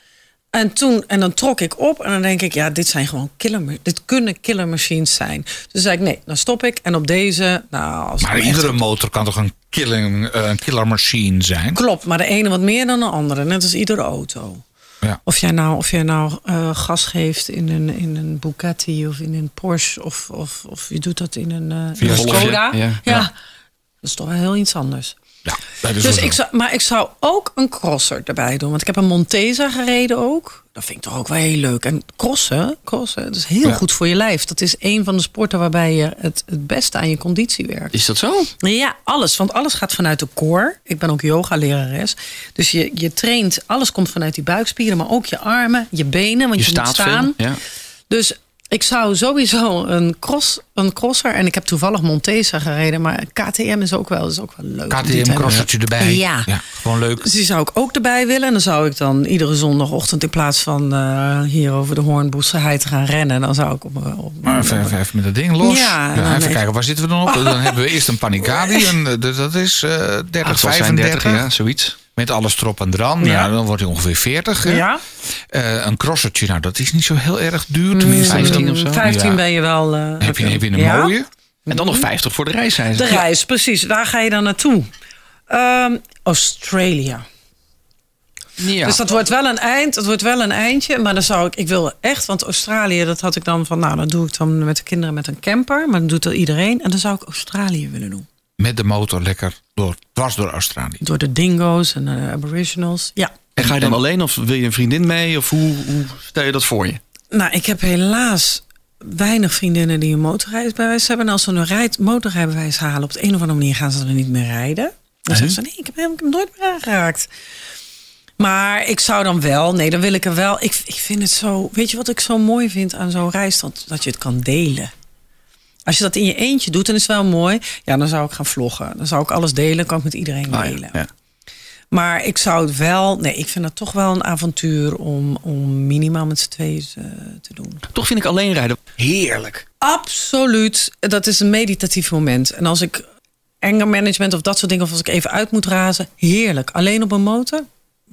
[0.49, 1.99] En toen, en dan trok ik op.
[2.03, 3.77] En dan denk ik, ja, dit zijn gewoon killer.
[3.81, 5.45] Dit kunnen killer machines zijn.
[5.71, 6.79] Dus zei ik, nee, dan stop ik.
[6.83, 10.59] En op deze, nou, als Maar echt- iedere motor kan toch een, killing, eh, een
[10.59, 11.73] killer machine zijn?
[11.73, 13.43] Klopt, maar de ene wat meer dan de andere.
[13.43, 14.63] Net als iedere auto.
[14.99, 15.21] Ja.
[15.23, 19.19] Of jij nou, of jij nou eh, gas geeft in een, in een Bugatti of
[19.19, 20.03] in een Porsche.
[20.03, 22.71] Of, of, of je doet dat in een, eh, in een Volvo, Skoda.
[22.73, 22.85] ja.
[22.85, 22.99] Ja.
[23.03, 23.19] Ja.
[23.21, 25.15] dat is toch wel heel iets anders.
[25.45, 26.41] Ja, dat is Dus ik zo.
[26.43, 28.69] zou, maar ik zou ook een crosser erbij doen.
[28.69, 30.63] Want ik heb een Montesa gereden ook.
[30.73, 31.85] Dat vind ik toch ook wel heel leuk.
[31.85, 33.73] En crossen, crossen dat is heel Ja.
[33.73, 34.45] goed voor je lijf.
[34.45, 37.93] Dat is een van de sporten waarbij je het, het beste aan je conditie werkt.
[37.93, 38.43] Is dat zo?
[38.57, 39.37] Ja, alles.
[39.37, 40.77] Want alles gaat vanuit de core.
[40.83, 42.15] Ik ben ook yoga-lerares.
[42.53, 44.97] Dus je, je traint, alles komt vanuit die buikspieren.
[44.97, 46.47] Maar ook je armen, je benen.
[46.49, 47.33] Want Je je, moet staat staan.
[47.37, 47.47] veel.
[47.47, 47.55] Ja.
[48.07, 48.33] Dus
[48.73, 51.33] ik zou sowieso een, cross, een crosser...
[51.33, 53.01] En ik heb toevallig Montesa gereden.
[53.01, 54.89] Maar KTM is ook wel, is ook wel leuk.
[54.89, 56.15] KTM crossertje erbij.
[56.15, 56.43] Ja.
[56.81, 57.23] Gewoon leuk.
[57.23, 58.47] Dus die zou ik ook erbij willen.
[58.47, 60.23] En dan zou ik dan iedere zondagochtend...
[60.23, 63.41] in plaats van eh, hier over de Hoornboerserij te gaan rennen...
[63.41, 65.77] dan zou ik op, op, op Maar even, even, even met dat ding los.
[65.77, 67.33] Ja, even kijken, waar zitten we dan op?
[67.33, 68.71] Dan hebben we eerst een Panigale.
[68.93, 71.23] En, eh, dat is eh 30, Ah, het zal zijn 35.
[71.23, 71.97] 30, ja, zoiets.
[72.15, 73.25] Met alles erop en dran.
[73.25, 73.39] Ja.
[73.41, 74.63] Nou, dan wordt hij ongeveer 40.
[74.63, 74.71] hè?
[74.75, 74.99] Ja?
[75.49, 77.97] Eh, een crossertje, nou dat is niet zo heel erg duur.
[77.97, 78.91] Tenminste, 15 dan- of zo.
[78.91, 79.35] 15 Ja.
[79.35, 79.95] ben je wel...
[79.95, 81.01] eh, Heb je, heb je een Ja?
[81.01, 81.25] mooie?
[81.63, 83.03] En dan nog 50 voor de reis, zijn ze.
[83.03, 83.83] De reis, precies.
[83.83, 84.83] Waar ga je dan naartoe?
[85.47, 87.25] Ehm Australia.
[88.55, 88.85] Ja.
[88.85, 89.93] Dus dat wordt wel een eind.
[89.93, 90.97] Dat wordt wel een eindje.
[90.97, 93.95] Maar dan zou ik, ik wil echt, want Australië, dat had ik dan van, nou,
[93.95, 95.89] dan doe ik dan met de kinderen met een camper.
[95.89, 96.81] Maar dan doet er iedereen.
[96.81, 98.27] En dan zou ik Australië willen doen.
[98.63, 100.97] Met de motor lekker door, dwars door Australië.
[100.99, 103.11] Door de dingo's en de aboriginals.
[103.13, 103.31] Ja.
[103.53, 105.37] En ga je dan alleen of wil je een vriendin mee?
[105.37, 106.93] Of hoe, hoe stel je dat voor je?
[107.29, 108.65] Nou, ik heb helaas
[108.97, 111.25] weinig vriendinnen die een motorrijbewijs hebben.
[111.25, 114.05] En als ze een rijd, motorrijbewijs halen, op de een of andere manier gaan ze
[114.05, 114.91] er niet meer rijden.
[115.21, 117.27] Dan zeggen ze, nee, ik heb hem, ik heb hem nooit meer aangeraakt.
[118.35, 120.63] Maar ik zou dan wel, nee, dan wil ik er wel.
[120.63, 123.59] Ik, ik vind het zo, weet je wat ik zo mooi vind aan zo'n reis?
[123.59, 124.91] Dat, dat je het kan delen.
[125.83, 127.59] Als je dat in je eentje doet, dan is het wel mooi.
[127.83, 128.93] Ja, dan zou ik gaan vloggen.
[128.97, 130.89] Dan zou ik alles delen, kan ik met iedereen Ah, delen.
[130.93, 131.07] ja.
[131.89, 135.87] Maar ik zou het wel, nee, ik vind het toch wel een avontuur om, om
[135.87, 137.03] minimaal met z'n tweeën eh,
[137.41, 137.79] te doen.
[137.93, 139.67] Toch vind ik alleen rijden heerlijk.
[139.77, 140.91] Absoluut.
[140.99, 142.49] Dat is een meditatief moment.
[142.49, 143.03] En als ik
[143.59, 146.71] anger management of dat soort dingen, of als ik even uit moet razen, heerlijk.
[146.71, 147.63] Alleen op een motor,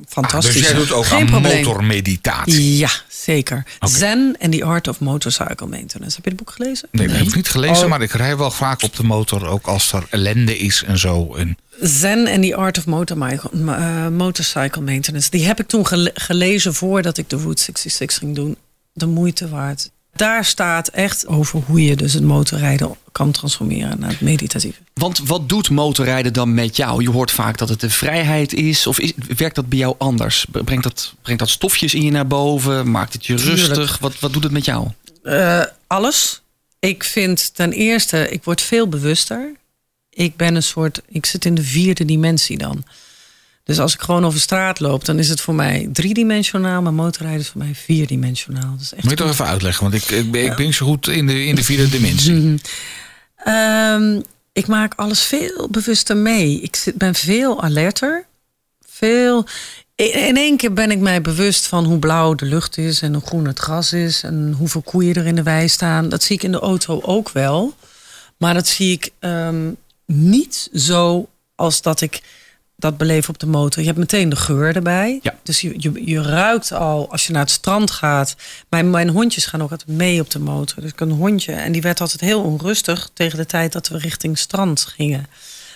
[0.08, 0.54] fantastisch.
[0.54, 1.64] dus jij doet ook Geen aan probleem.
[1.64, 2.76] motormeditatie.
[2.76, 3.64] Ja, zeker.
[3.80, 6.14] Zen and the Art of Motorcycle Maintenance.
[6.16, 6.88] Heb je het boek gelezen?
[6.92, 7.90] Nee, dat heb ik niet gelezen, Oh.
[7.90, 9.46] maar ik rij wel vaak op de motor.
[9.46, 11.34] Ook als er ellende is en zo.
[11.34, 15.30] En Zen and the Art of Motor, eh, Motorcycle Maintenance.
[15.30, 18.56] Die heb ik toen gele- gelezen voordat ik de Route 66 ging doen.
[18.92, 19.90] De moeite waard.
[20.12, 24.78] Daar staat echt over hoe je dus het motorrijden kan transformeren naar het meditatieve.
[24.94, 27.02] Want wat doet motorrijden dan met jou?
[27.02, 28.86] Je hoort vaak dat het de vrijheid is.
[28.86, 30.46] Of is, werkt dat bij jou anders?
[30.64, 32.90] Brengt dat, brengt dat stofjes in je naar boven?
[32.90, 33.58] Maakt het je Tuurlijk.
[33.58, 33.98] rustig?
[33.98, 34.88] Wat, wat doet het met jou?
[35.22, 36.42] Eh, alles.
[36.78, 39.52] Ik vind ten eerste, ik word veel bewuster.
[40.10, 42.84] Ik ben een soort, ik zit in de vierde dimensie dan.
[43.70, 46.82] Dus als ik gewoon over straat loop, dan is het voor mij driedimensionaal.
[46.82, 48.70] Maar motorrijden is voor mij vierdimensionaal.
[48.70, 50.86] Dat is echt moet je toch even uitleggen, want ik, ik, ben, ik ben zo
[50.86, 52.54] goed in de, in de vierde dimensie.
[53.36, 54.20] Ehm,
[54.52, 56.60] ik maak alles veel bewuster mee.
[56.60, 58.26] Ik zit, ben veel alerter.
[58.86, 59.46] Veel.
[59.94, 63.14] In in één keer ben ik mij bewust van hoe blauw de lucht is en
[63.14, 66.08] hoe groen het gras is en hoeveel koeien er in de wei staan.
[66.08, 67.74] Dat zie ik in de auto ook wel.
[68.36, 69.70] Maar dat zie ik ehm,
[70.06, 72.20] niet zo als dat ik
[72.80, 73.80] dat beleef op de motor.
[73.80, 75.18] Je hebt meteen de geur erbij.
[75.22, 75.34] Ja.
[75.42, 78.36] Dus je, je, je ruikt al als je naar het strand gaat.
[78.68, 80.82] Mijn, mijn hondjes gaan ook altijd mee op de motor.
[80.82, 81.52] Dus ik een hondje.
[81.52, 85.26] En die werd altijd heel onrustig tegen de tijd dat we richting strand gingen.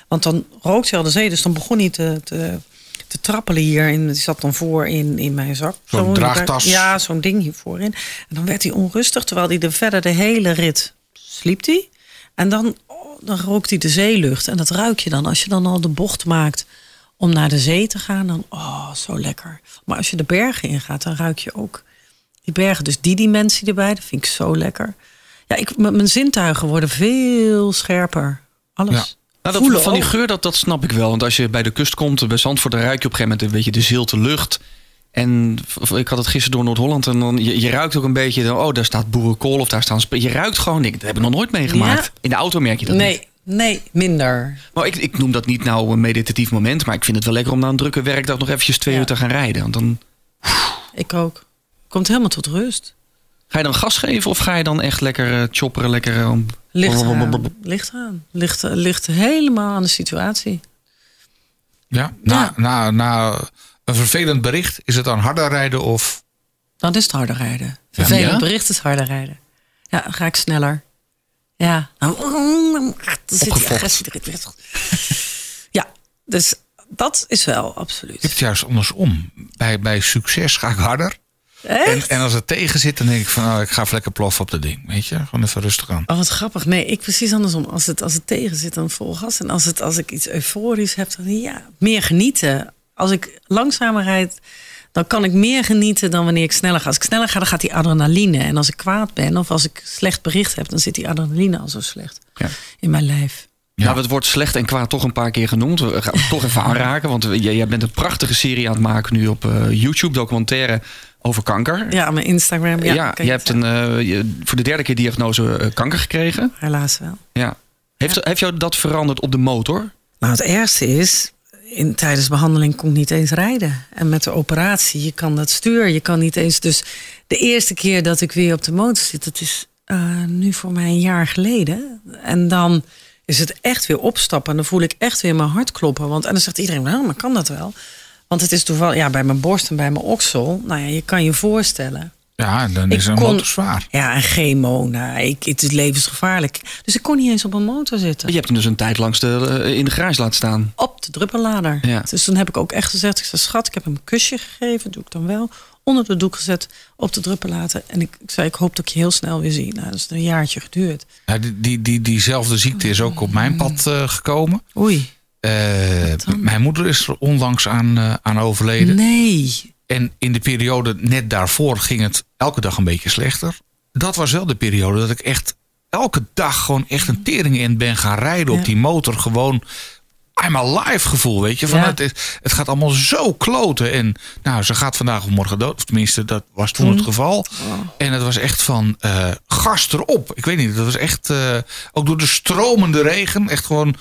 [0.09, 1.28] Want dan rookt hij al de zee.
[1.28, 2.59] Dus dan begon hij te, te,
[3.07, 3.88] te trappelen hier.
[3.88, 5.76] En die zat dan voor in, in mijn zak.
[5.84, 6.64] Zo'n Zo, draagtas.
[6.64, 7.94] Ja, zo'n ding hier voorin.
[8.28, 9.24] En dan werd hij onrustig.
[9.24, 11.88] Terwijl hij de, verder de hele rit sliep hij.
[12.34, 14.48] En dan, oh, dan rookt hij de zeelucht.
[14.48, 15.26] En dat ruik je dan.
[15.26, 16.66] Als je dan al de bocht maakt
[17.16, 19.60] om naar de zee te gaan, dan oh, zo lekker.
[19.84, 21.82] Maar als je de bergen ingaat, dan ruik je ook
[22.44, 22.84] die bergen.
[22.84, 24.94] Dus die dimensie erbij, dat vind ik zo lekker.
[25.46, 28.40] Ja, ik, mijn zintuigen worden veel scherper.
[28.74, 28.94] Alles.
[28.94, 29.04] Ja.
[29.42, 31.10] Nou, Voelen dat, van die geur, dat, dat snap ik wel.
[31.10, 33.38] Want als je bij de kust komt, bij Zandvoort, dan ruik je op een gegeven
[33.38, 34.60] moment een beetje de zilte lucht.
[35.10, 35.58] En
[35.94, 38.72] ik had het gisteren door Noord-Holland en dan, je, je ruikt ook een beetje, oh,
[38.72, 40.00] daar staat boerenkool of daar staan...
[40.10, 42.04] Je ruikt gewoon, ik, dat heb ik nog nooit meegemaakt.
[42.04, 42.10] Ja.
[42.20, 43.26] In de auto merk je dat niet.
[43.45, 44.59] Nee, minder.
[44.74, 47.34] Maar ik, ik noem dat niet nou een meditatief moment, maar ik vind het wel
[47.34, 49.01] lekker om na een drukke werkdag nog eventjes twee Ja.
[49.01, 49.62] uur te gaan rijden.
[49.62, 49.99] Want dan
[50.95, 51.45] Ik ook.
[51.88, 52.95] Komt helemaal tot rust.
[53.49, 56.20] ga je dan gas geven of ga je dan echt lekker eh, chopperen, lekker...
[56.20, 57.55] eh, om- Ligt aan.
[57.62, 58.24] Ligt aan.
[58.30, 60.61] Ligt, ligt helemaal aan de situatie.
[61.88, 62.53] Ja, na, Ja.
[62.57, 63.40] Na, na
[63.84, 66.22] een vervelend bericht, is het dan harder rijden of...
[66.76, 67.78] Dan is het harder rijden.
[67.92, 68.38] Vervelend Ja?
[68.38, 69.38] bericht is harder rijden.
[69.82, 70.82] Ja, dan ga ik sneller.
[71.57, 71.90] Ja.
[71.98, 72.14] Dan,
[73.26, 73.72] zit die Opgefokt.
[73.72, 74.36] agressie erin.
[75.70, 75.86] Ja,
[76.24, 76.55] dus
[76.88, 78.22] dat is wel Ik heb absoluut.
[78.22, 79.30] het juist andersom.
[79.57, 81.16] Bij, bij succes ga ik harder.
[81.62, 83.44] En, en als het tegen zit, dan denk ik van...
[83.57, 84.86] Oh, ik ga even lekker ploffen op dat ding.
[84.86, 86.02] Weet je, gewoon even rustig aan.
[86.07, 86.66] Oh, wat grappig.
[86.66, 87.64] Nee, ik precies andersom.
[87.64, 89.40] Als het, als het tegen zit, dan vol gas.
[89.40, 92.74] En als, het, als ik iets euforisch heb, dan ja, meer genieten.
[92.94, 94.40] Als ik langzamer rijd,
[94.95, 96.86] dan kan ik meer genieten dan wanneer ik sneller ga.
[96.86, 98.38] Als ik sneller ga, dan gaat die adrenaline.
[98.38, 101.59] En als ik kwaad ben of als ik slecht bericht heb, dan zit die adrenaline
[101.59, 102.49] al zo slecht Ja.
[102.80, 103.47] in mijn lijf.
[103.74, 103.84] Ja.
[103.84, 105.80] Nou, het wordt slecht en kwaad toch een paar keer genoemd.
[105.80, 109.16] We gaan het toch even aanraken, want jij, bent een prachtige serie aan het maken
[109.16, 110.80] nu op eh, YouTube, documentaire
[111.20, 111.86] over kanker.
[111.90, 112.82] Ja, mijn Instagram.
[112.82, 116.53] Ja, Ja, je hebt een, eh, voor de derde keer diagnose eh, kanker gekregen.
[116.59, 117.18] Helaas wel.
[117.32, 117.57] Ja.
[117.97, 119.92] Heeft, heeft jou dat veranderd op de motor?
[120.18, 121.32] Nou, het ergste is,
[121.74, 123.84] in, tijdens behandeling kon ik niet eens rijden.
[123.94, 126.60] En met de operatie, je kan dat stuur, je kan niet eens.
[126.60, 126.84] Dus
[127.26, 130.72] de eerste keer dat ik weer op de motor zit, dat is eh, nu voor
[130.72, 132.00] mij een jaar geleden.
[132.22, 132.82] En dan
[133.24, 134.50] is het echt weer opstappen.
[134.50, 136.08] En dan voel ik echt weer mijn hart kloppen.
[136.08, 137.72] Want, en dan zegt iedereen, nou, maar kan dat wel?
[138.28, 140.60] Want het is toevallig, ja, bij mijn borst en bij mijn oksel.
[140.64, 142.12] Nou ja, je kan je voorstellen.
[142.37, 143.87] Ja, dan Ik is een kon- motor zwaar.
[143.91, 146.61] Ja, en chemo, nou, ik, het is levensgevaarlijk.
[146.82, 148.28] Dus ik kon niet eens op een motor zitten.
[148.28, 150.72] Je hebt hem dus een tijd langs de, eh, in de garage laten staan.
[150.76, 151.78] Op de druppellader.
[151.82, 152.03] Ja.
[152.11, 154.39] Dus toen heb ik ook echt gezegd, ik zei, schat, ik heb hem een kusje
[154.39, 154.91] gegeven.
[154.91, 155.51] Doe ik dan wel.
[155.82, 157.82] Onder de doek gezet, op de druppelader.
[157.87, 159.74] En ik, ik zei, ik hoop dat ik je heel snel weer zie.
[159.74, 161.07] Nou, dat is een jaartje geduurd.
[161.26, 164.62] Ja, die, die, die, diezelfde ziekte is ook op mijn pad eh, gekomen.
[164.76, 165.11] Oei.
[165.41, 165.53] Eh,
[166.37, 168.97] mijn moeder is er onlangs aan, aan overleden.
[168.97, 169.73] Nee.
[169.87, 173.59] En in de periode net daarvoor ging het elke dag een beetje slechter.
[173.93, 175.57] Dat was wel de periode dat ik echt
[175.89, 178.59] elke dag gewoon echt een tering in ben gaan rijden Ja.
[178.61, 179.14] op die motor.
[179.18, 179.62] Gewoon
[180.47, 181.68] I'm alive gevoel, weet je.
[181.68, 181.85] Van Ja.
[181.95, 183.93] het, het gaat allemaal zo kloten.
[183.93, 185.74] En nou, ze gaat vandaag of morgen dood.
[185.76, 187.47] Of tenminste, dat was toen het geval.
[187.99, 190.32] En het was echt van eh gas erop.
[190.35, 191.57] Ik weet niet, dat was echt eh,
[191.93, 193.49] ook door de stromende regen.
[193.49, 193.95] Echt gewoon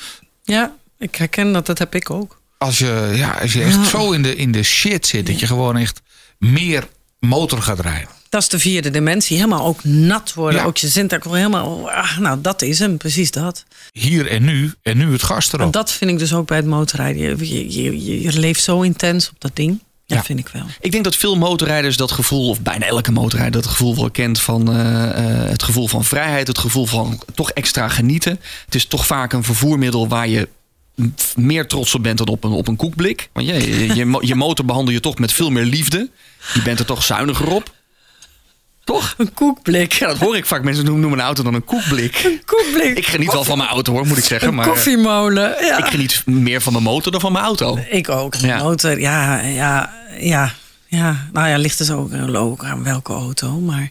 [0.43, 2.41] Ja, ik herken dat, dat heb ik ook.
[2.63, 3.83] Als je, ja, als je echt Ja.
[3.83, 5.25] zo in de, in de shit zit.
[5.27, 6.01] Dat je gewoon echt
[6.37, 6.87] meer
[7.19, 8.07] motor gaat rijden.
[8.29, 9.35] Dat is de vierde dimensie.
[9.37, 10.59] Helemaal ook nat worden.
[10.59, 10.65] Ja.
[10.65, 11.91] Ook je zintuig helemaal...
[11.91, 12.97] Ah, nou, dat is hem.
[12.97, 13.63] Precies dat.
[13.91, 15.73] hier en nu en nu het gas En erop.
[15.73, 17.21] dat vind ik dus ook bij het motorrijden.
[17.21, 19.79] Je, je, je, je leeft zo intens op dat ding.
[20.05, 20.23] Dat Ja.
[20.23, 20.63] vind ik wel.
[20.79, 24.39] Ik denk dat veel motorrijders dat gevoel, of bijna elke motorrijder dat gevoel wel kent
[24.39, 25.09] van eh,
[25.43, 28.39] eh, het gevoel van vrijheid, het gevoel van toch extra genieten.
[28.65, 30.47] Het is toch vaak een vervoermiddel waar je
[31.35, 33.29] meer trots op bent dan op een, op een koekblik.
[33.33, 33.53] Want je,
[33.87, 36.09] je, je, mo- je motor behandel je toch met veel meer liefde.
[36.53, 37.71] Je bent er toch zuiniger op.
[38.83, 39.13] Toch?
[39.17, 39.93] Een koekblik.
[39.93, 40.63] Ja, dat hoor ik vaak.
[40.63, 42.21] Mensen noemen een auto dan een koekblik.
[42.23, 42.97] Een koekblik.
[42.97, 44.47] Ik geniet wel van mijn auto hoor, moet ik zeggen.
[44.47, 45.65] Een Maar eh, koffiemolen.
[45.65, 45.77] Ja.
[45.77, 47.79] ik geniet meer van mijn motor dan van mijn auto.
[47.89, 48.35] Ik ook.
[48.35, 48.57] Ja.
[48.57, 50.53] motor, ja, ja, ja,
[50.87, 51.29] ja.
[51.33, 53.59] Nou ja, ligt dus ook, ook aan welke auto.
[53.59, 53.89] Maar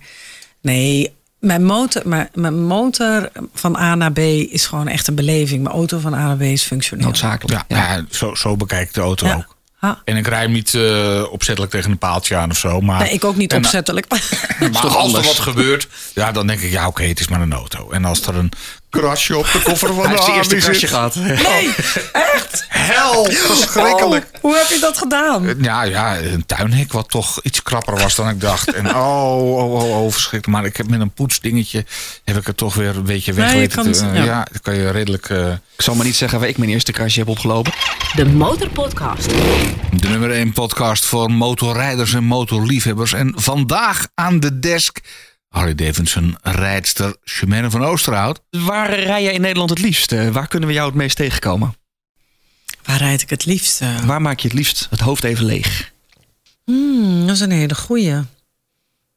[0.60, 1.12] nee,
[1.42, 5.62] mijn motor, mijn, mijn motor van A naar B is gewoon echt een beleving.
[5.62, 7.04] Mijn auto van A naar B is functioneel.
[7.06, 7.64] Noodzakelijk.
[7.68, 8.04] ja, ja.
[8.10, 9.34] zo, zo bekijk ik de auto Ja.
[9.34, 9.56] ook.
[9.74, 10.02] Ha.
[10.04, 12.80] En ik rij hem niet eh, opzettelijk tegen een paaltje aan of zo.
[12.80, 14.08] Maar, Nee, ik ook niet en, opzettelijk.
[14.08, 17.40] Maar toch als er wat gebeurt, ja, dan denk ik, ja, oké, het is maar
[17.40, 17.90] een auto.
[17.90, 18.52] En als er een
[19.00, 21.14] krasje op de koffer van Hij de heeft zijn eerste gehad.
[21.14, 21.74] Nee,
[22.12, 22.64] echt?
[22.68, 24.26] hel, verschrikkelijk.
[24.32, 25.54] Oh, hoe heb je dat gedaan?
[25.60, 28.72] Ja, ja, een tuinhek wat toch iets krapper was dan ik dacht.
[28.72, 30.46] En oh, oh, oh, oh, verschrikkelijk.
[30.58, 31.84] Maar ik heb met een poetsdingetje,
[32.24, 34.24] heb ik het toch weer een beetje weg Nee, kan te- eh, ja.
[34.24, 35.28] ja, dan kan je redelijk...
[35.28, 37.72] eh, Ik zal maar niet zeggen waar ik mijn eerste krasje heb opgelopen.
[38.14, 39.28] De Motorpodcast.
[40.00, 43.12] De nummer 1 podcast voor motorrijders en motorliefhebbers.
[43.12, 44.98] En vandaag aan de desk
[45.52, 48.40] Harley Davidson rijdster Chimène van Oosterhout.
[48.50, 50.12] Waar rij jij in Nederland het liefst?
[50.12, 51.74] Eh, Waar kunnen we jou het meest tegenkomen?
[52.84, 53.80] Waar rijd ik het liefst?
[53.80, 54.00] eh?
[54.04, 55.92] Waar maak je het liefst het hoofd even leeg?
[56.64, 58.14] Hmm, dat is een hele goeie.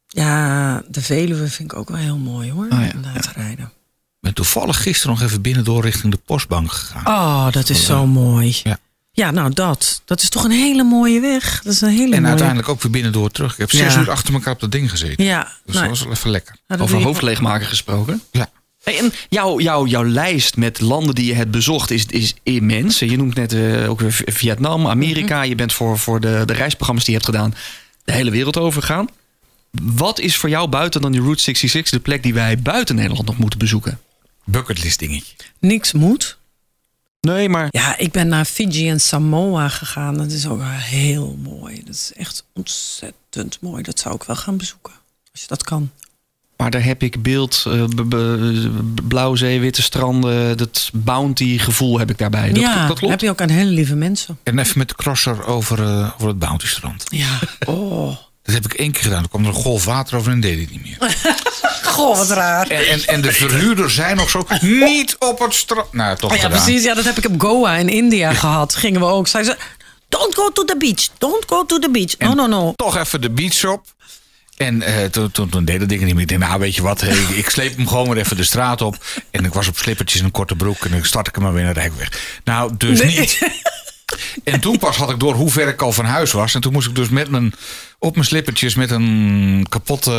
[0.07, 2.65] Ja, de Veluwe vind ik ook wel heel mooi hoor.
[2.71, 3.65] Oh ja, om daar te rijden.
[3.65, 7.07] Ik ben toevallig gisteren nog even binnendoor richting de postbank gegaan.
[7.07, 8.59] Oh, dat is zo mooi.
[8.63, 8.77] Ja.
[9.15, 10.01] Ja, nou dat.
[10.05, 11.61] Dat is toch een hele mooie weg.
[11.63, 12.27] Dat is een hele en mooie...
[12.27, 13.51] uiteindelijk ook weer binnendoor terug.
[13.53, 13.99] Ik heb zes Ja.
[13.99, 15.25] uur achter elkaar op dat ding gezeten.
[15.25, 16.55] Ja, Dus nou, dat was wel even lekker.
[16.67, 18.21] nou, Over doe je- hoofd leegmaken gesproken.
[18.31, 18.49] Ja.
[18.83, 22.99] Hey, en jouw, jouw, jouw lijst met landen die je hebt bezocht is, is immens.
[22.99, 25.39] Je noemt net eh, ook weer Vietnam, Amerika.
[25.39, 25.47] Mhm.
[25.49, 27.53] Je bent voor, voor de, de reisprogramma's die je hebt gedaan
[28.03, 29.07] de hele wereld overgegaan.
[29.71, 33.25] Wat is voor jou buiten dan die Route 66 de plek die wij buiten Nederland
[33.27, 33.99] nog moeten bezoeken?
[34.43, 35.33] Bucketlist dingetje.
[35.59, 36.37] Niks moet.
[37.25, 40.17] Nee, maar Ja, ik ben naar Fiji en Samoa gegaan.
[40.17, 41.81] Dat is ook heel mooi.
[41.85, 43.83] Dat is echt ontzettend mooi.
[43.83, 44.93] Dat zou ik wel gaan bezoeken.
[45.31, 45.91] Als je dat kan.
[46.57, 47.65] Maar daar heb ik beeld,
[47.95, 52.47] b- b- blauwe zee, witte stranden, dat bounty gevoel heb ik daarbij.
[52.49, 53.11] Dat, ja, dat klopt.
[53.13, 54.37] heb je ook aan hele lieve mensen.
[54.43, 57.03] En even met de crosser over, eh, over het Bountystrand.
[57.09, 57.39] Ja.
[57.65, 58.15] Oh.
[58.45, 59.19] Dat heb ik één keer gedaan.
[59.19, 60.97] Toen kwam er een golf water over en deed ik niet meer.
[61.83, 62.67] Goh, wat raar.
[62.67, 65.93] En, en, en de verhuurder zei nog zo, niet op het strand.
[65.93, 66.61] Nou, toch Oh ja, gedaan.
[66.63, 66.83] precies.
[66.83, 68.75] Ja, dat heb ik op Goa in India gehad.
[68.75, 69.27] Gingen we ook.
[69.27, 69.57] Zei ze,
[70.09, 71.07] don't go to the beach.
[71.17, 72.17] Don't go to the beach.
[72.17, 72.73] No, En no, no.
[72.75, 73.85] Toch even de beach op.
[74.57, 76.23] En eh, toen, toen, toen deed dat ding niet meer.
[76.23, 78.81] Ik dacht, nou weet je wat, hey, ik sleep hem gewoon weer even de straat
[78.81, 78.97] op.
[79.31, 80.85] En ik was op slippertjes en een korte broek.
[80.85, 82.39] En dan start ik hem maar weer naar de Rijkweg.
[82.43, 83.19] Nou, dus Nee.
[83.19, 83.39] niet.
[84.43, 86.55] En toen pas had ik door hoe ver ik al van huis was.
[86.55, 87.53] En toen moest ik dus met mijn,
[87.99, 90.11] op mijn slippertjes met een kapotte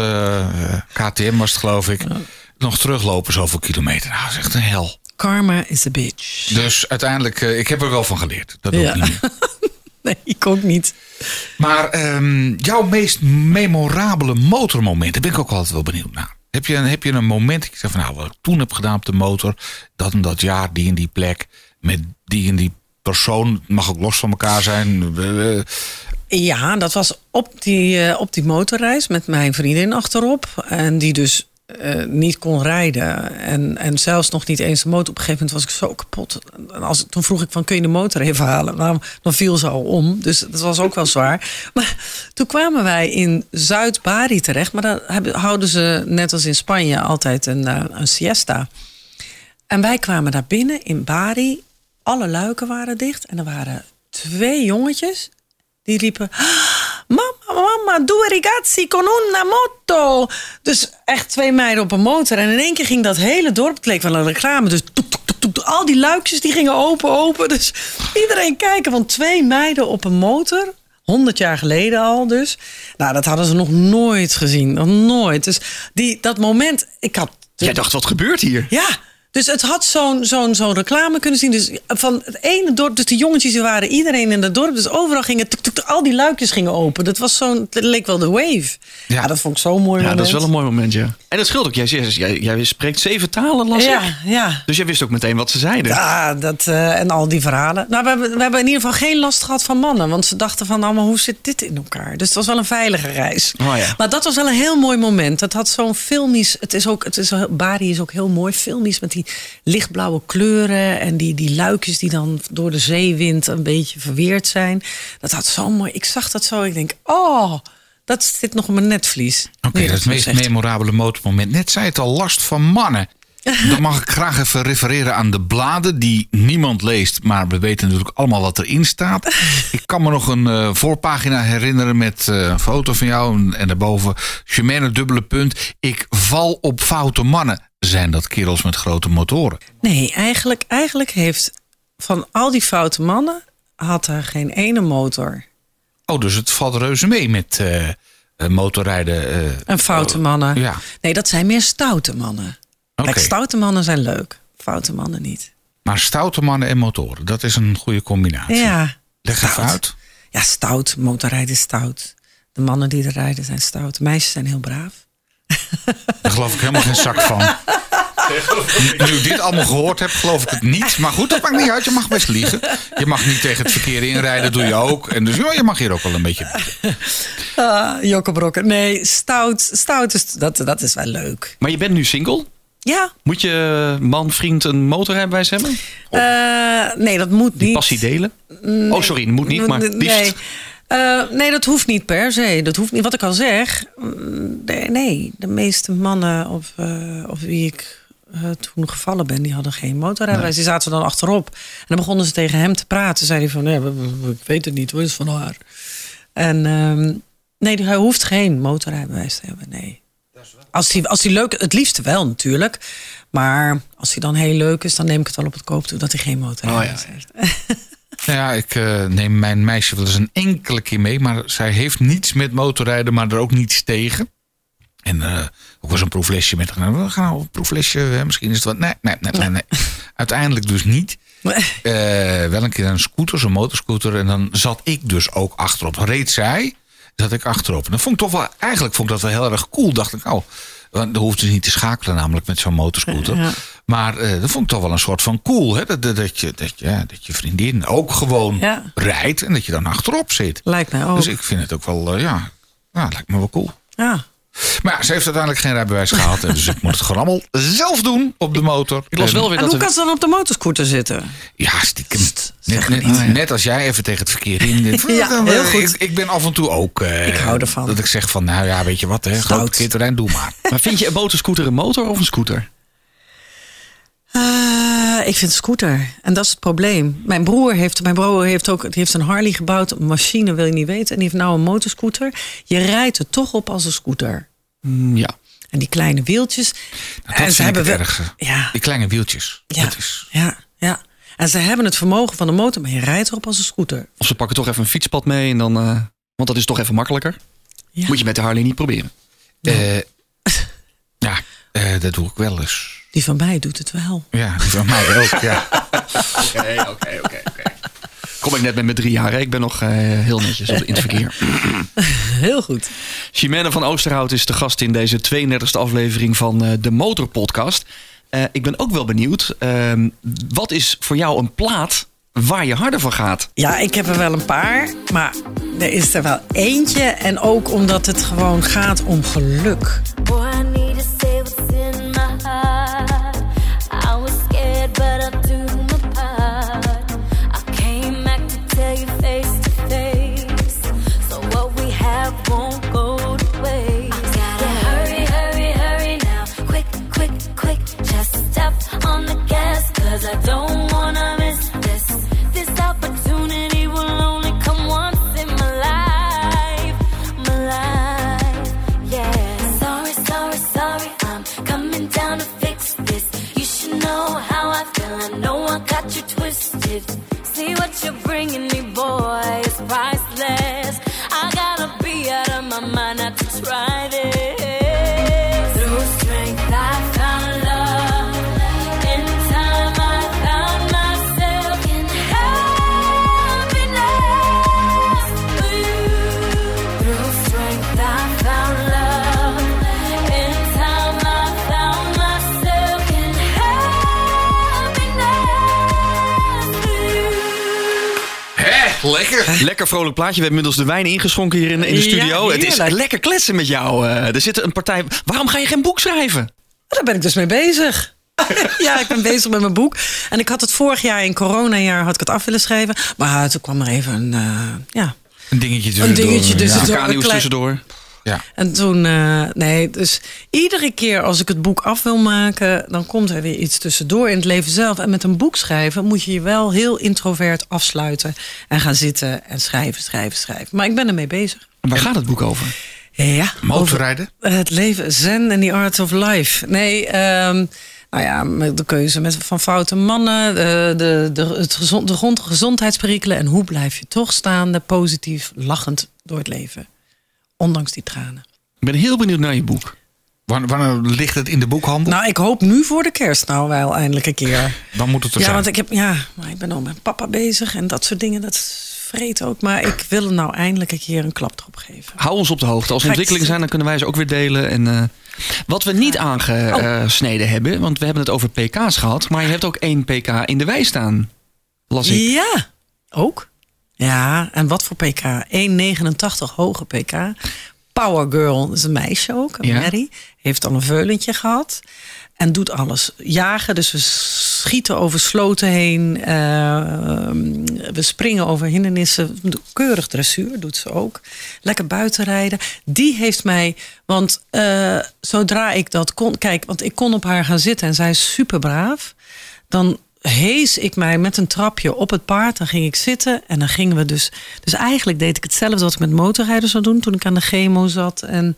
[0.92, 2.00] eh, KTM was het geloof ik.
[2.58, 4.10] Nog teruglopen zoveel kilometer.
[4.10, 4.98] Nou, dat is echt een hel.
[5.16, 6.46] Karma is a bitch.
[6.46, 8.56] Dus uiteindelijk, eh, ik heb er wel van geleerd.
[8.60, 8.94] Dat doe Ja.
[8.94, 9.30] ik niet meer.
[10.02, 10.94] Nee, ik ook niet.
[11.56, 16.36] Maar ehm, jouw meest memorabele motormoment, daar ben ik ook altijd wel benieuwd naar.
[16.50, 18.72] Heb je, een- heb je een moment je zegt van nou, wat ik toen heb
[18.72, 19.54] gedaan op de motor,
[19.96, 21.46] dat en dat jaar, die en die plek,
[21.80, 22.72] met die en die
[23.10, 25.14] persoon, mag ook los van elkaar zijn.
[26.28, 30.64] Ja, dat was op die, eh, op die motorreis met mijn vriendin achterop.
[30.68, 33.38] En die dus eh, niet kon rijden.
[33.38, 35.08] En, en zelfs nog niet eens de motor.
[35.08, 36.38] Op een gegeven moment was ik zo kapot.
[36.72, 38.76] En als, toen vroeg ik van, kun je de motor even halen?
[38.76, 40.20] Nou, dan viel ze al om.
[40.20, 41.50] Dus dat was ook wel zwaar.
[41.74, 41.96] Maar
[42.34, 44.72] toen kwamen wij in Zuid-Bari terecht.
[44.72, 48.68] Maar hebben, houden ze, net als in Spanje, altijd een, eh, een siesta.
[49.66, 51.62] En wij kwamen daar binnen in Bari.
[52.06, 53.26] Alle luiken waren dicht.
[53.26, 55.30] En er waren twee jongetjes.
[55.82, 56.30] Die riepen...
[57.08, 60.26] Mama, mama, due ragazzi con una moto.
[60.62, 62.38] Dus echt twee meiden op een motor.
[62.38, 64.68] En in één keer ging dat hele dorp, het leek wel een reclame.
[64.68, 67.48] Dus toek, toek, toek, toek, al die luikjes die gingen open, open.
[67.48, 67.74] Dus
[68.14, 70.74] iedereen kijken van twee meiden op een motor.
[71.02, 72.58] 100 jaar geleden al dus.
[72.96, 74.72] Nou, dat hadden ze nog nooit gezien.
[74.72, 75.44] Nog nooit.
[75.44, 75.60] Dus
[75.94, 77.30] die, dat moment, ik had...
[77.56, 78.66] Jij dacht, wat gebeurt hier?
[78.70, 78.88] Ja,
[79.36, 81.50] dus het had zo'n zo'n zo'n reclame kunnen zien.
[81.50, 84.74] Dus van het ene dorp, dus de jongetjes die waren iedereen in het dorp.
[84.74, 87.04] Dus overal gingen, tuk, tuk, al die luikjes gingen open.
[87.04, 88.76] Dat was zo'n, het leek wel de wave.
[89.06, 90.16] Ja, dat vond ik zo mooi Ja, moment.
[90.16, 91.14] dat is wel een mooi moment, ja.
[91.28, 91.74] En dat scheelt ook.
[91.74, 93.88] Jij, jij, jij spreekt zeven talen, las ik.
[93.88, 94.62] Ja, ja.
[94.66, 95.92] Dus jij wist ook meteen wat ze zeiden.
[95.92, 97.86] Ja, dat, eh, en al die verhalen.
[97.88, 100.08] Nou, we hebben, we hebben in ieder geval geen last gehad van mannen.
[100.08, 102.16] Want ze dachten van, nou, maar hoe zit dit in elkaar?
[102.16, 103.54] Dus het was wel een veilige reis.
[103.60, 103.94] Oh ja.
[103.96, 105.40] Maar dat was wel een heel mooi moment.
[105.40, 106.56] Het had zo'n filmisch...
[106.60, 109.25] Het is ook, het is, Bari is ook heel mooi filmisch met die
[109.62, 111.00] lichtblauwe kleuren...
[111.00, 114.82] en die, die luikjes die dan door de zeewind een beetje verweerd zijn.
[115.20, 115.90] Dat had zo mooi...
[115.92, 117.58] Ik zag dat zo, ik denk, oh...
[118.06, 119.50] Dat zit nog op mijn netvlies.
[119.60, 120.42] Oké, dat is het meest zegt.
[120.42, 121.50] memorabele motormoment.
[121.50, 123.08] Net zei het al, last van mannen.
[123.70, 127.22] Dan mag ik graag even refereren aan de bladen die niemand leest.
[127.22, 129.26] Maar we weten natuurlijk allemaal wat erin staat.
[129.70, 133.34] Ik kan me nog een eh, voorpagina herinneren met eh, een foto van jou.
[133.34, 134.14] En, en daarboven,
[134.44, 135.74] Germaine dubbele punt.
[135.80, 137.65] Ik val op foute mannen.
[137.86, 139.58] Zijn dat kerels met grote motoren?
[139.80, 141.52] Nee, eigenlijk, eigenlijk heeft
[141.96, 143.42] van al die foute mannen...
[143.76, 145.44] had er geen ene motor.
[146.06, 147.94] Oh, dus het valt reuze mee met eh, eh,
[148.48, 149.28] motorrijden.
[149.30, 149.50] eh.
[149.66, 150.60] En foute mannen.
[150.60, 150.74] ja.
[151.00, 152.58] Nee, dat zijn meer stoute mannen.
[152.94, 153.12] Oké.
[153.12, 154.40] Kijk, stoute mannen zijn leuk.
[154.56, 155.52] Foute mannen niet.
[155.82, 158.56] Maar stoute mannen en motoren, dat is een goede combinatie.
[158.56, 158.96] Ja.
[159.22, 159.70] Leg even stout.
[159.70, 159.94] uit.
[160.30, 160.96] Ja, stout.
[160.96, 162.14] Motorrijden is stout.
[162.52, 163.96] De mannen die er rijden zijn stout.
[163.96, 165.05] De meisjes zijn heel braaf.
[166.22, 167.42] Daar geloof ik helemaal geen zak van.
[168.98, 170.98] Nu, dit allemaal gehoord heb, geloof ik het niet.
[170.98, 171.84] Maar goed, dat maakt niet uit.
[171.84, 172.60] Je mag best liegen.
[172.96, 175.08] Je mag niet tegen het verkeer inrijden, doe je ook.
[175.08, 176.46] En dus ja, je mag hier ook wel een beetje.
[177.56, 178.66] Ah, Jokkebrokken.
[178.66, 179.70] Nee, stout.
[179.72, 181.56] Stout is, dat, dat is wel leuk.
[181.58, 182.44] Maar je bent nu single.
[182.80, 183.12] Ja.
[183.22, 185.78] Moet je man, vriend een motorrijbewijs hebben?
[186.10, 187.74] Eh, nee, dat moet Die niet.
[187.74, 188.32] passie delen?
[188.90, 190.18] Oh, sorry, dat moet niet, maar liefst.
[190.18, 190.32] Nee.
[190.86, 192.60] Eh, nee, dat hoeft niet per se.
[192.62, 193.02] Dat hoeft niet.
[193.02, 195.32] Wat ik al zeg, mm, nee, nee.
[195.38, 199.96] de meeste mannen op, eh, op wie ik eh, toen gevallen ben, die hadden geen
[199.96, 200.54] motorrijbewijs.
[200.54, 201.48] Die zaten dan achterop.
[201.48, 203.26] En dan begonnen ze tegen hem te praten.
[203.26, 205.56] Zei hij van, nee, we- we- we- ik weet het niet, het is van haar.
[206.32, 207.14] En ehm,
[207.58, 210.00] nee, hij hoeft geen motorrijbewijs te hebben, nee.
[210.70, 212.78] Als hij, als hij leuk, het liefste wel natuurlijk.
[213.30, 215.86] Maar als hij dan heel leuk is, dan neem ik het wel op het koop
[215.86, 217.12] toe dat hij geen motorrijbewijs Oh, ja.
[217.12, 217.30] heeft.
[218.26, 221.20] Nou ja, ik eh, neem mijn meisje wel eens een enkele keer mee.
[221.20, 224.30] Maar zij heeft niets met motorrijden, maar er ook niets tegen.
[225.02, 225.46] En eh,
[225.80, 227.02] ook wel zo'n proeflesje met haar.
[227.02, 228.78] We gaan nou een proeflesje, hè, misschien is het wat.
[228.78, 229.48] Nee, nee, nee, nee.
[229.48, 229.62] nee.
[230.14, 231.18] Uiteindelijk dus niet.
[231.42, 231.92] Eh,
[232.46, 234.16] wel een keer een scooter, zo'n motorscooter.
[234.16, 235.96] En dan zat ik dus ook achterop.
[235.96, 236.74] Reed zij,
[237.16, 237.84] zat ik achterop.
[237.84, 239.92] En dat vond ik toch wel, eigenlijk vond ik dat wel heel erg cool.
[239.92, 240.46] Dacht ik, oh,
[240.96, 243.36] dan hoeft ze niet te schakelen namelijk met zo'n motorscooter.
[243.36, 243.50] Ja.
[243.84, 245.74] Maar eh, dat vond ik toch wel een soort van cool.
[245.74, 245.84] Hè?
[245.84, 248.82] Dat, dat, dat je, dat, je, ja, dat je vriendin ook gewoon Ja.
[248.94, 250.60] rijdt en dat je dan achterop zit.
[250.64, 251.16] Lijkt mij ook.
[251.16, 252.50] Dus ik vind het ook wel, eh, ja,
[252.92, 253.70] nou, lijkt me wel cool.
[253.90, 254.24] Ja.
[254.82, 256.40] Maar ja, ze heeft uiteindelijk geen rijbewijs gehaald.
[256.40, 259.04] dus ik moet het gewoon allemaal zelf doen op de motor.
[259.08, 261.30] Ik las wel weer En dat hoe er- kan ze dan op de motorscooter zitten?
[261.54, 262.20] Ja, stiekem.
[263.32, 265.00] Net, als jij even tegen het verkeer in.
[265.08, 265.80] Ja, Dan, heel eh, goed.
[265.94, 267.00] Ik, ik ben af en toe ook.
[267.00, 267.86] eh, Ik hou ervan.
[267.86, 269.60] Dat ik zeg van, nou ja, weet je wat, hè, groot Stout.
[269.62, 270.52] parkeerterrein, doe maar.
[270.70, 272.68] Maar vind je een motorscooter een motor of een scooter?
[275.20, 276.14] Eh, ik vind scooter.
[276.22, 277.22] En dat is het probleem.
[277.26, 279.90] Mijn broer heeft, mijn broer heeft ook heeft een Harley gebouwd.
[279.90, 281.08] Een machine wil je niet weten.
[281.10, 282.34] En die heeft nou een motorscooter.
[282.64, 284.48] Je rijdt er toch op als een scooter.
[284.80, 285.28] Mm, ja.
[285.70, 286.72] En die kleine wieltjes.
[287.26, 288.22] Nou, en dat ze het wel- ergste.
[288.36, 289.64] Ja, Die kleine wieltjes.
[289.66, 291.00] ja, Dat is, ja, ja.
[291.36, 294.08] En ze hebben het vermogen van de motor, maar je rijdt erop als een scooter.
[294.18, 295.76] Of ze pakken toch even een fietspad mee en dan...
[295.76, 296.00] eh,
[296.34, 297.36] want dat is toch even makkelijker.
[297.90, 298.06] Ja.
[298.06, 299.10] Moet je met de Harley niet proberen.
[299.62, 299.96] eh,
[301.18, 301.38] ja,
[301.72, 302.95] eh, dat doe ik wel eens.
[303.16, 304.24] Die van mij doet het wel.
[304.30, 305.40] Ja, die van mij ook.
[305.40, 305.66] Ja.
[306.56, 307.62] Oké, oké, oké, oké.
[308.40, 309.32] Kom ik net met mijn drie jaar.
[309.32, 311.34] Ik ben nog eh, heel netjes op- in het verkeer.
[312.46, 312.88] Heel goed.
[313.32, 317.84] Chimène van Oosterhout is de gast in deze 32e aflevering van eh, de Motorpodcast.
[318.28, 319.54] Eh ik ben ook wel benieuwd.
[319.58, 320.08] ehm,
[320.54, 323.48] wat is voor jou een plaat waar je harder van gaat?
[323.54, 324.88] Ja, ik heb er wel een paar.
[325.12, 325.34] Maar
[325.78, 327.02] er is er wel eentje.
[327.02, 330.00] En ook omdat het gewoon gaat om geluk.
[330.22, 330.46] Boy,
[399.76, 399.96] lekker.
[399.96, 400.34] Vrolijk plaatje.
[400.40, 402.50] We hebben inmiddels de wijn ingeschonken hier in, in de Ja, studio.
[402.50, 404.06] het is lekker kletsen met jou.
[404.08, 405.04] Eh, er zit een partij.
[405.24, 406.52] Waarom ga je geen boek schrijven?
[406.88, 408.14] Daar ben ik dus mee bezig.
[408.78, 409.96] ja, ik ben bezig met mijn boek.
[410.30, 412.94] En ik had het vorig jaar in coronajaar had ik het af willen schrijven.
[413.16, 415.14] Maar toen kwam er even een, eh, ja,
[415.50, 416.24] Een dingetje een tussendoor.
[416.24, 416.80] dingetje dus Ja.
[416.84, 417.82] klein- tussendoor.
[418.26, 418.42] Ja.
[418.54, 420.20] En toen, eh, nee, dus
[420.50, 424.30] iedere keer als ik het boek af wil maken, dan komt er weer iets tussendoor
[424.30, 424.98] in het leven zelf.
[424.98, 428.34] En met een boek schrijven moet je je wel heel introvert afsluiten
[428.68, 430.68] en gaan zitten en schrijven, schrijven, schrijven.
[430.70, 431.68] Maar ik ben ermee bezig.
[431.80, 432.76] En waar gaat het boek over?
[433.10, 434.30] Ja, Motorrijden?
[434.40, 436.66] het leven, zen en the art of life.
[436.66, 437.64] Nee, ehm,
[438.10, 442.40] nou ja, de keuze met, van foute mannen, de, de, de, het gezond, de grond,
[442.40, 446.86] gezondheidsperikelen en hoe blijf je toch staande, positief, lachend door het leven.
[447.56, 448.44] Ondanks die tranen.
[448.78, 449.96] Ik ben heel benieuwd naar je boek.
[450.44, 452.12] Wanneer, ligt het in de boekhandel?
[452.12, 454.76] Nou, ik hoop nu voor de kerst nou wel eindelijk een keer.
[454.96, 455.56] Dan moet het er Ja, zijn.
[455.56, 458.40] want ik heb, ja, maar ik ben al met papa bezig en dat soort dingen,
[458.40, 458.58] dat
[459.00, 459.60] vreet ook.
[459.60, 462.12] Maar ik wil er nou eindelijk een keer een klap erop geven.
[462.16, 462.92] Hou ons op de hoogte.
[462.92, 464.70] Als er ontwikkelingen zijn, dan kunnen wij ze ook weer delen.
[464.70, 465.02] En, eh,
[465.66, 469.28] wat we niet aangesneden hebben, want we hebben het over pk's gehad.
[469.28, 471.30] Maar je hebt ook één pk in de wei staan.
[471.88, 472.18] Las ik.
[472.32, 472.66] Ja,
[473.10, 473.48] ook.
[473.96, 475.22] Ja, en wat voor pk?
[475.50, 477.12] 1,89 hoge pk.
[477.92, 479.80] Power Girl is een meisje ook, een Ja.
[479.80, 480.08] Mary.
[480.42, 481.80] Heeft al een veulentje gehad.
[482.36, 483.10] En doet alles.
[483.16, 486.24] Jagen, dus we schieten over sloten heen.
[486.24, 487.30] eh,
[487.92, 489.40] we springen over hindernissen.
[489.72, 491.20] Keurig dressuur doet ze ook.
[491.60, 492.58] Lekker buitenrijden.
[492.84, 496.38] Die heeft mij, want eh, zodra ik dat kon...
[496.38, 499.14] Kijk, want ik kon op haar gaan zitten en zij is super braaf.
[499.68, 499.98] Dan
[500.28, 502.58] hees ik mij met een trapje op het paard.
[502.58, 504.32] Dan ging ik zitten en dan gingen we dus...
[504.60, 507.00] Dus eigenlijk deed ik hetzelfde wat ik met motorrijden zou doen...
[507.00, 508.22] toen ik aan de chemo zat.
[508.22, 508.56] En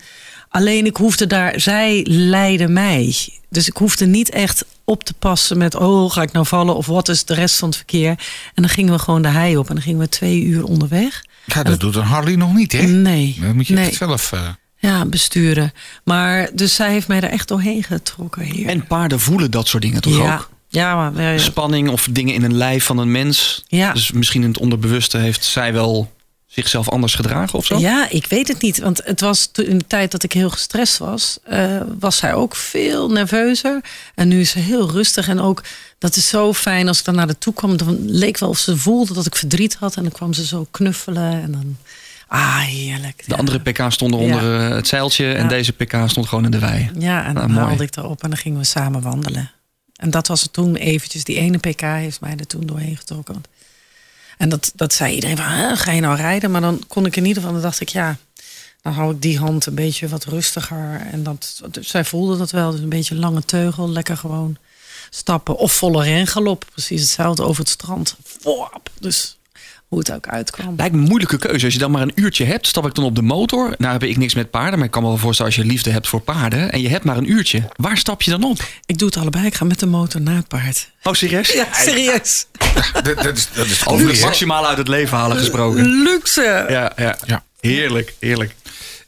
[0.48, 1.60] alleen ik hoefde daar...
[1.60, 3.16] Zij leidde mij.
[3.48, 5.74] Dus ik hoefde niet echt op te passen met...
[5.74, 8.10] oh, ga ik nou vallen of wat is de rest van het verkeer?
[8.54, 9.68] En dan gingen we gewoon de hei op.
[9.68, 11.24] En dan gingen we twee uur onderweg.
[11.44, 12.82] Ja, dat doet een Harley nog niet, hè?
[12.82, 13.86] Nee, Dan moet je nee.
[13.86, 14.32] echt zelf...
[14.32, 14.48] eh,
[14.78, 15.72] Ja, besturen.
[16.04, 18.66] Maar dus zij heeft mij er echt doorheen getrokken hier.
[18.66, 20.34] En paarden voelen dat soort dingen toch ja.
[20.34, 20.50] ook?
[20.68, 21.38] Ja, maar, ja.
[21.38, 23.64] Spanning of dingen in een lijf van een mens.
[23.68, 23.92] Ja.
[23.92, 26.12] Dus misschien in het onderbewuste heeft zij wel
[26.46, 27.78] zichzelf anders gedragen of zo?
[27.78, 28.78] Ja, ik weet het niet.
[28.78, 32.34] Want het was toen in de tijd dat ik heel gestrest was, eh, was zij
[32.34, 33.80] ook veel nerveuzer.
[34.14, 35.28] En nu is ze heel rustig.
[35.28, 35.62] En ook,
[35.98, 37.76] dat is zo fijn als ik dan naar de toe kwam.
[37.76, 39.96] Dan leek wel of ze voelde dat ik verdriet had.
[39.96, 41.32] En dan kwam ze zo knuffelen.
[41.42, 41.76] En dan,
[42.28, 43.22] ah, heerlijk.
[43.26, 45.48] De andere pk stonden onder eh, het zeiltje en Ja.
[45.48, 46.90] deze pk stond gewoon in de wei.
[46.98, 47.66] Ja, en Ah, dan mooi.
[47.66, 49.50] haalde ik erop en dan gingen we samen wandelen.
[49.98, 51.24] En dat was het toen eventjes.
[51.24, 53.42] Die ene pk heeft mij er toen doorheen getrokken.
[54.36, 56.50] En dat, dat zei iedereen van, "Huh, ga je nou rijden?
[56.50, 58.16] Maar dan kon ik in ieder geval, dan dacht ik, ja,
[58.82, 61.00] dan hou ik die hand een beetje wat rustiger.
[61.12, 64.56] En dat, zij voelde dat wel, dus een beetje lange teugel, lekker gewoon
[65.10, 65.56] stappen.
[65.56, 68.16] Of volle rengalop, precies hetzelfde over het strand.
[68.42, 68.90] Wop.
[69.00, 69.37] Dus
[69.88, 70.74] hoe het ook uitkwam.
[70.76, 71.64] Lijkt me een moeilijke keuze.
[71.64, 73.74] Als je dan maar een uurtje hebt, stap ik dan op de motor.
[73.78, 75.90] Nou heb ik niks met paarden, maar ik kan me wel voorstellen als je liefde
[75.90, 76.72] hebt voor paarden.
[76.72, 77.68] En je hebt maar een uurtje.
[77.76, 78.64] Waar stap je dan op?
[78.86, 80.90] Ik doe het allebei, ik ga met de motor naar het paard.
[81.02, 81.52] Oh, serieus?
[81.52, 82.46] Ja, serieus.
[82.92, 86.02] dat, dat is, dat is Over het maximaal uit het leven halen gesproken.
[86.02, 86.64] Luxe.
[86.68, 87.18] Ja, ja.
[87.26, 87.42] Ja.
[87.60, 88.54] Heerlijk, heerlijk.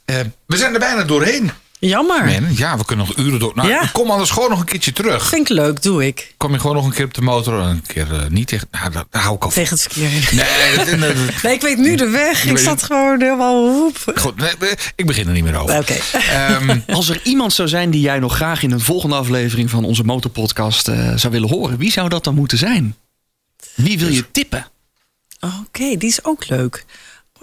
[0.04, 0.16] Eh,
[0.46, 1.50] we zijn er bijna doorheen.
[1.80, 2.50] Jammer.
[2.52, 3.52] Ja, we kunnen nog uren door.
[3.54, 3.86] Nou, Ja.
[3.92, 5.26] kom anders gewoon nog een keertje terug.
[5.28, 6.34] Vind ik leuk, doe ik.
[6.36, 8.68] Kom je gewoon nog een keer op de motor en een keer eh, niet tegen.
[8.70, 9.62] Nou, daar, daar hou ik al van.
[9.62, 10.36] Tegen het verkeer in.
[10.36, 12.44] Nee, dat, dat- dat- Nee, ik weet nu de weg.
[12.44, 14.12] Ik zat gewoon helemaal hoep.
[14.14, 14.50] goed, nee,
[14.96, 15.78] ik begin er niet meer over.
[15.78, 15.96] Oké.
[16.12, 19.84] Ehm, Als er iemand zou zijn die jij nog graag in een volgende aflevering van
[19.84, 22.96] onze motorpodcast eh, zou willen horen, wie zou dat dan moeten zijn?
[23.74, 24.66] Wie wil je tippen?
[25.40, 26.84] Oké, die is ook leuk.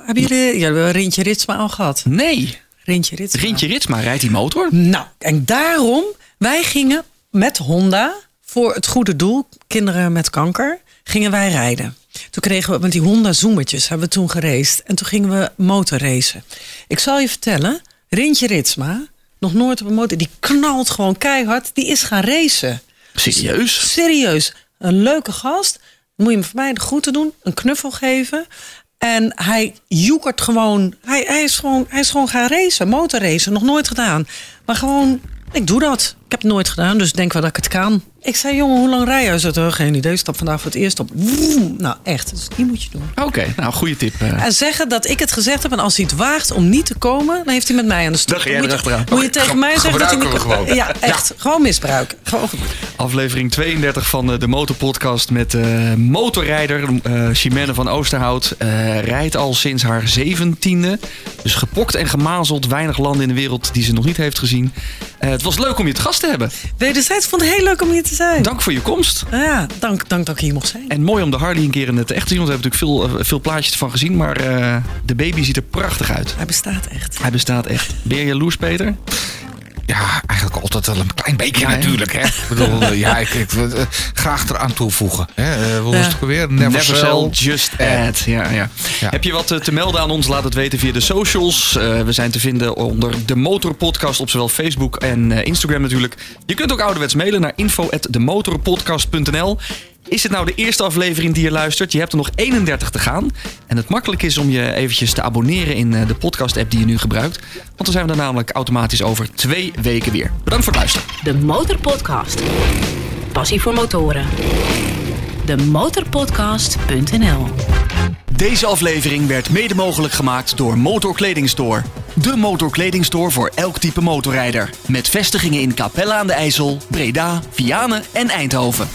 [0.01, 2.03] Hebben jullie, ja, we hebben Rintje Ritsma al gehad?
[2.07, 2.57] Nee,
[2.87, 3.41] Rintje Ritsma.
[3.41, 4.67] Rintje Ritsma rijdt die motor.
[4.71, 6.03] Nou, en daarom,
[6.37, 11.97] wij gingen met Honda voor het goede doel, kinderen met kanker, gingen wij rijden.
[12.11, 14.83] Toen kregen we met die Honda Zoemertjes, hebben we toen geraced.
[14.83, 16.43] En toen gingen we motorracen.
[16.87, 19.07] Ik zal je vertellen, Rintje Ritsma,
[19.39, 22.81] nog nooit op een motor, die knalt gewoon keihard, die is gaan racen.
[23.13, 23.91] Serieus?
[23.91, 24.53] Serieus.
[24.77, 25.79] Een leuke gast.
[26.15, 27.33] Moet je hem voor mij de groeten doen.
[27.41, 28.45] Een knuffel geven.
[28.97, 30.93] En hij joekert gewoon.
[31.05, 31.85] Hij, hij, is gewoon.
[31.89, 32.87] hij is gewoon gaan racen.
[32.87, 33.53] Motorracen.
[33.53, 34.27] Nog nooit gedaan.
[34.65, 35.21] Maar gewoon.
[35.51, 36.15] Ik doe dat.
[36.27, 38.03] Ik heb het nooit gedaan, dus ik denk wel dat ik het kan.
[38.21, 39.29] Ik zei, jongen, hoe lang rij je?
[39.29, 40.17] Hij zei, "Oh, geen idee.
[40.17, 41.09] Stap vandaag voor het eerst op.
[41.13, 41.75] Woem.
[41.77, 42.29] Nou, echt.
[42.29, 43.01] Dus die moet je doen.
[43.25, 44.13] Oké, nou, goede tip.
[44.19, 44.43] eh.
[44.45, 45.71] En zeggen dat ik het gezegd heb.
[45.71, 48.11] En als hij het waagt om niet te komen, dan heeft hij met mij aan
[48.11, 48.33] de stok.
[48.33, 50.65] Dan ga jij moet je, moet je tegen mij zeggen dat hij niet gewoon.
[50.75, 51.33] Ja, echt.
[51.37, 52.17] Gewoon misbruiken.
[52.23, 52.49] Gewoon.
[52.95, 58.55] Aflevering 32 van eh, de Motorpodcast met eh, motorrijder eh Chimène van Oosterhout.
[58.57, 60.99] Eh, rijdt al sinds haar zeventiende.
[61.43, 62.67] Dus gepokt en gemazeld.
[62.67, 64.73] Weinig landen in de wereld die ze nog niet heeft gezien.
[65.19, 66.51] Eh, het was leuk om je te gast te hebben.
[66.77, 68.41] Wederzijds vond het heel leuk om hier te zijn.
[68.43, 69.23] Dank voor je komst.
[69.31, 70.89] Ja, dank, dank dat ik hier mocht zijn.
[70.89, 72.37] En mooi om de Harley een keer in het echt te zien.
[72.37, 74.15] Want we hebben natuurlijk veel, eh, veel plaatjes ervan gezien.
[74.15, 76.33] Maar eh, de baby ziet er prachtig uit.
[76.35, 77.21] Hij bestaat echt.
[77.21, 77.93] Hij bestaat echt.
[78.01, 78.95] Ben je jaloers, Peter?
[79.87, 82.13] Ja, eigenlijk altijd wel een klein beetje Ja, natuurlijk.
[82.13, 82.25] Hè?
[82.25, 83.63] Ik bedoel, eh, ja, ik, ik eh,
[84.13, 85.27] graag eraan toevoegen.
[85.33, 85.75] Hè?
[85.75, 86.51] Eh, hoe was het alweer?
[86.51, 87.27] Never, Never sell.
[87.31, 88.19] just add.
[88.19, 88.69] Ja, ja.
[88.99, 89.09] Ja.
[89.09, 90.27] Heb je wat te melden aan ons?
[90.27, 91.73] Laat het weten via de socials.
[91.73, 96.15] We zijn te vinden onder de Motorpodcast op zowel Facebook en Instagram natuurlijk.
[96.45, 99.57] Je kunt ook ouderwets mailen naar info@demotorpodcast.nl.
[100.09, 101.91] Is het nou de eerste aflevering die je luistert?
[101.91, 103.31] Je hebt er nog 31 te gaan.
[103.67, 106.85] En het makkelijk is om je eventjes te abonneren in eh, de podcast-app die je
[106.85, 107.39] nu gebruikt.
[107.55, 110.31] Want dan zijn we er namelijk automatisch over twee weken weer.
[110.43, 111.07] Bedankt voor het luisteren.
[111.23, 112.41] De Motorpodcast.
[113.31, 114.25] Passie voor motoren.
[115.45, 117.47] De Motorpodcast.nl
[118.31, 121.81] Deze aflevering werd mede mogelijk gemaakt door Motorkledingstore.
[122.13, 124.69] De motorkledingstore voor elk type motorrijder.
[124.87, 128.87] Met vestigingen in Capelle aan de IJssel, Breda, Vianen en Eindhoven.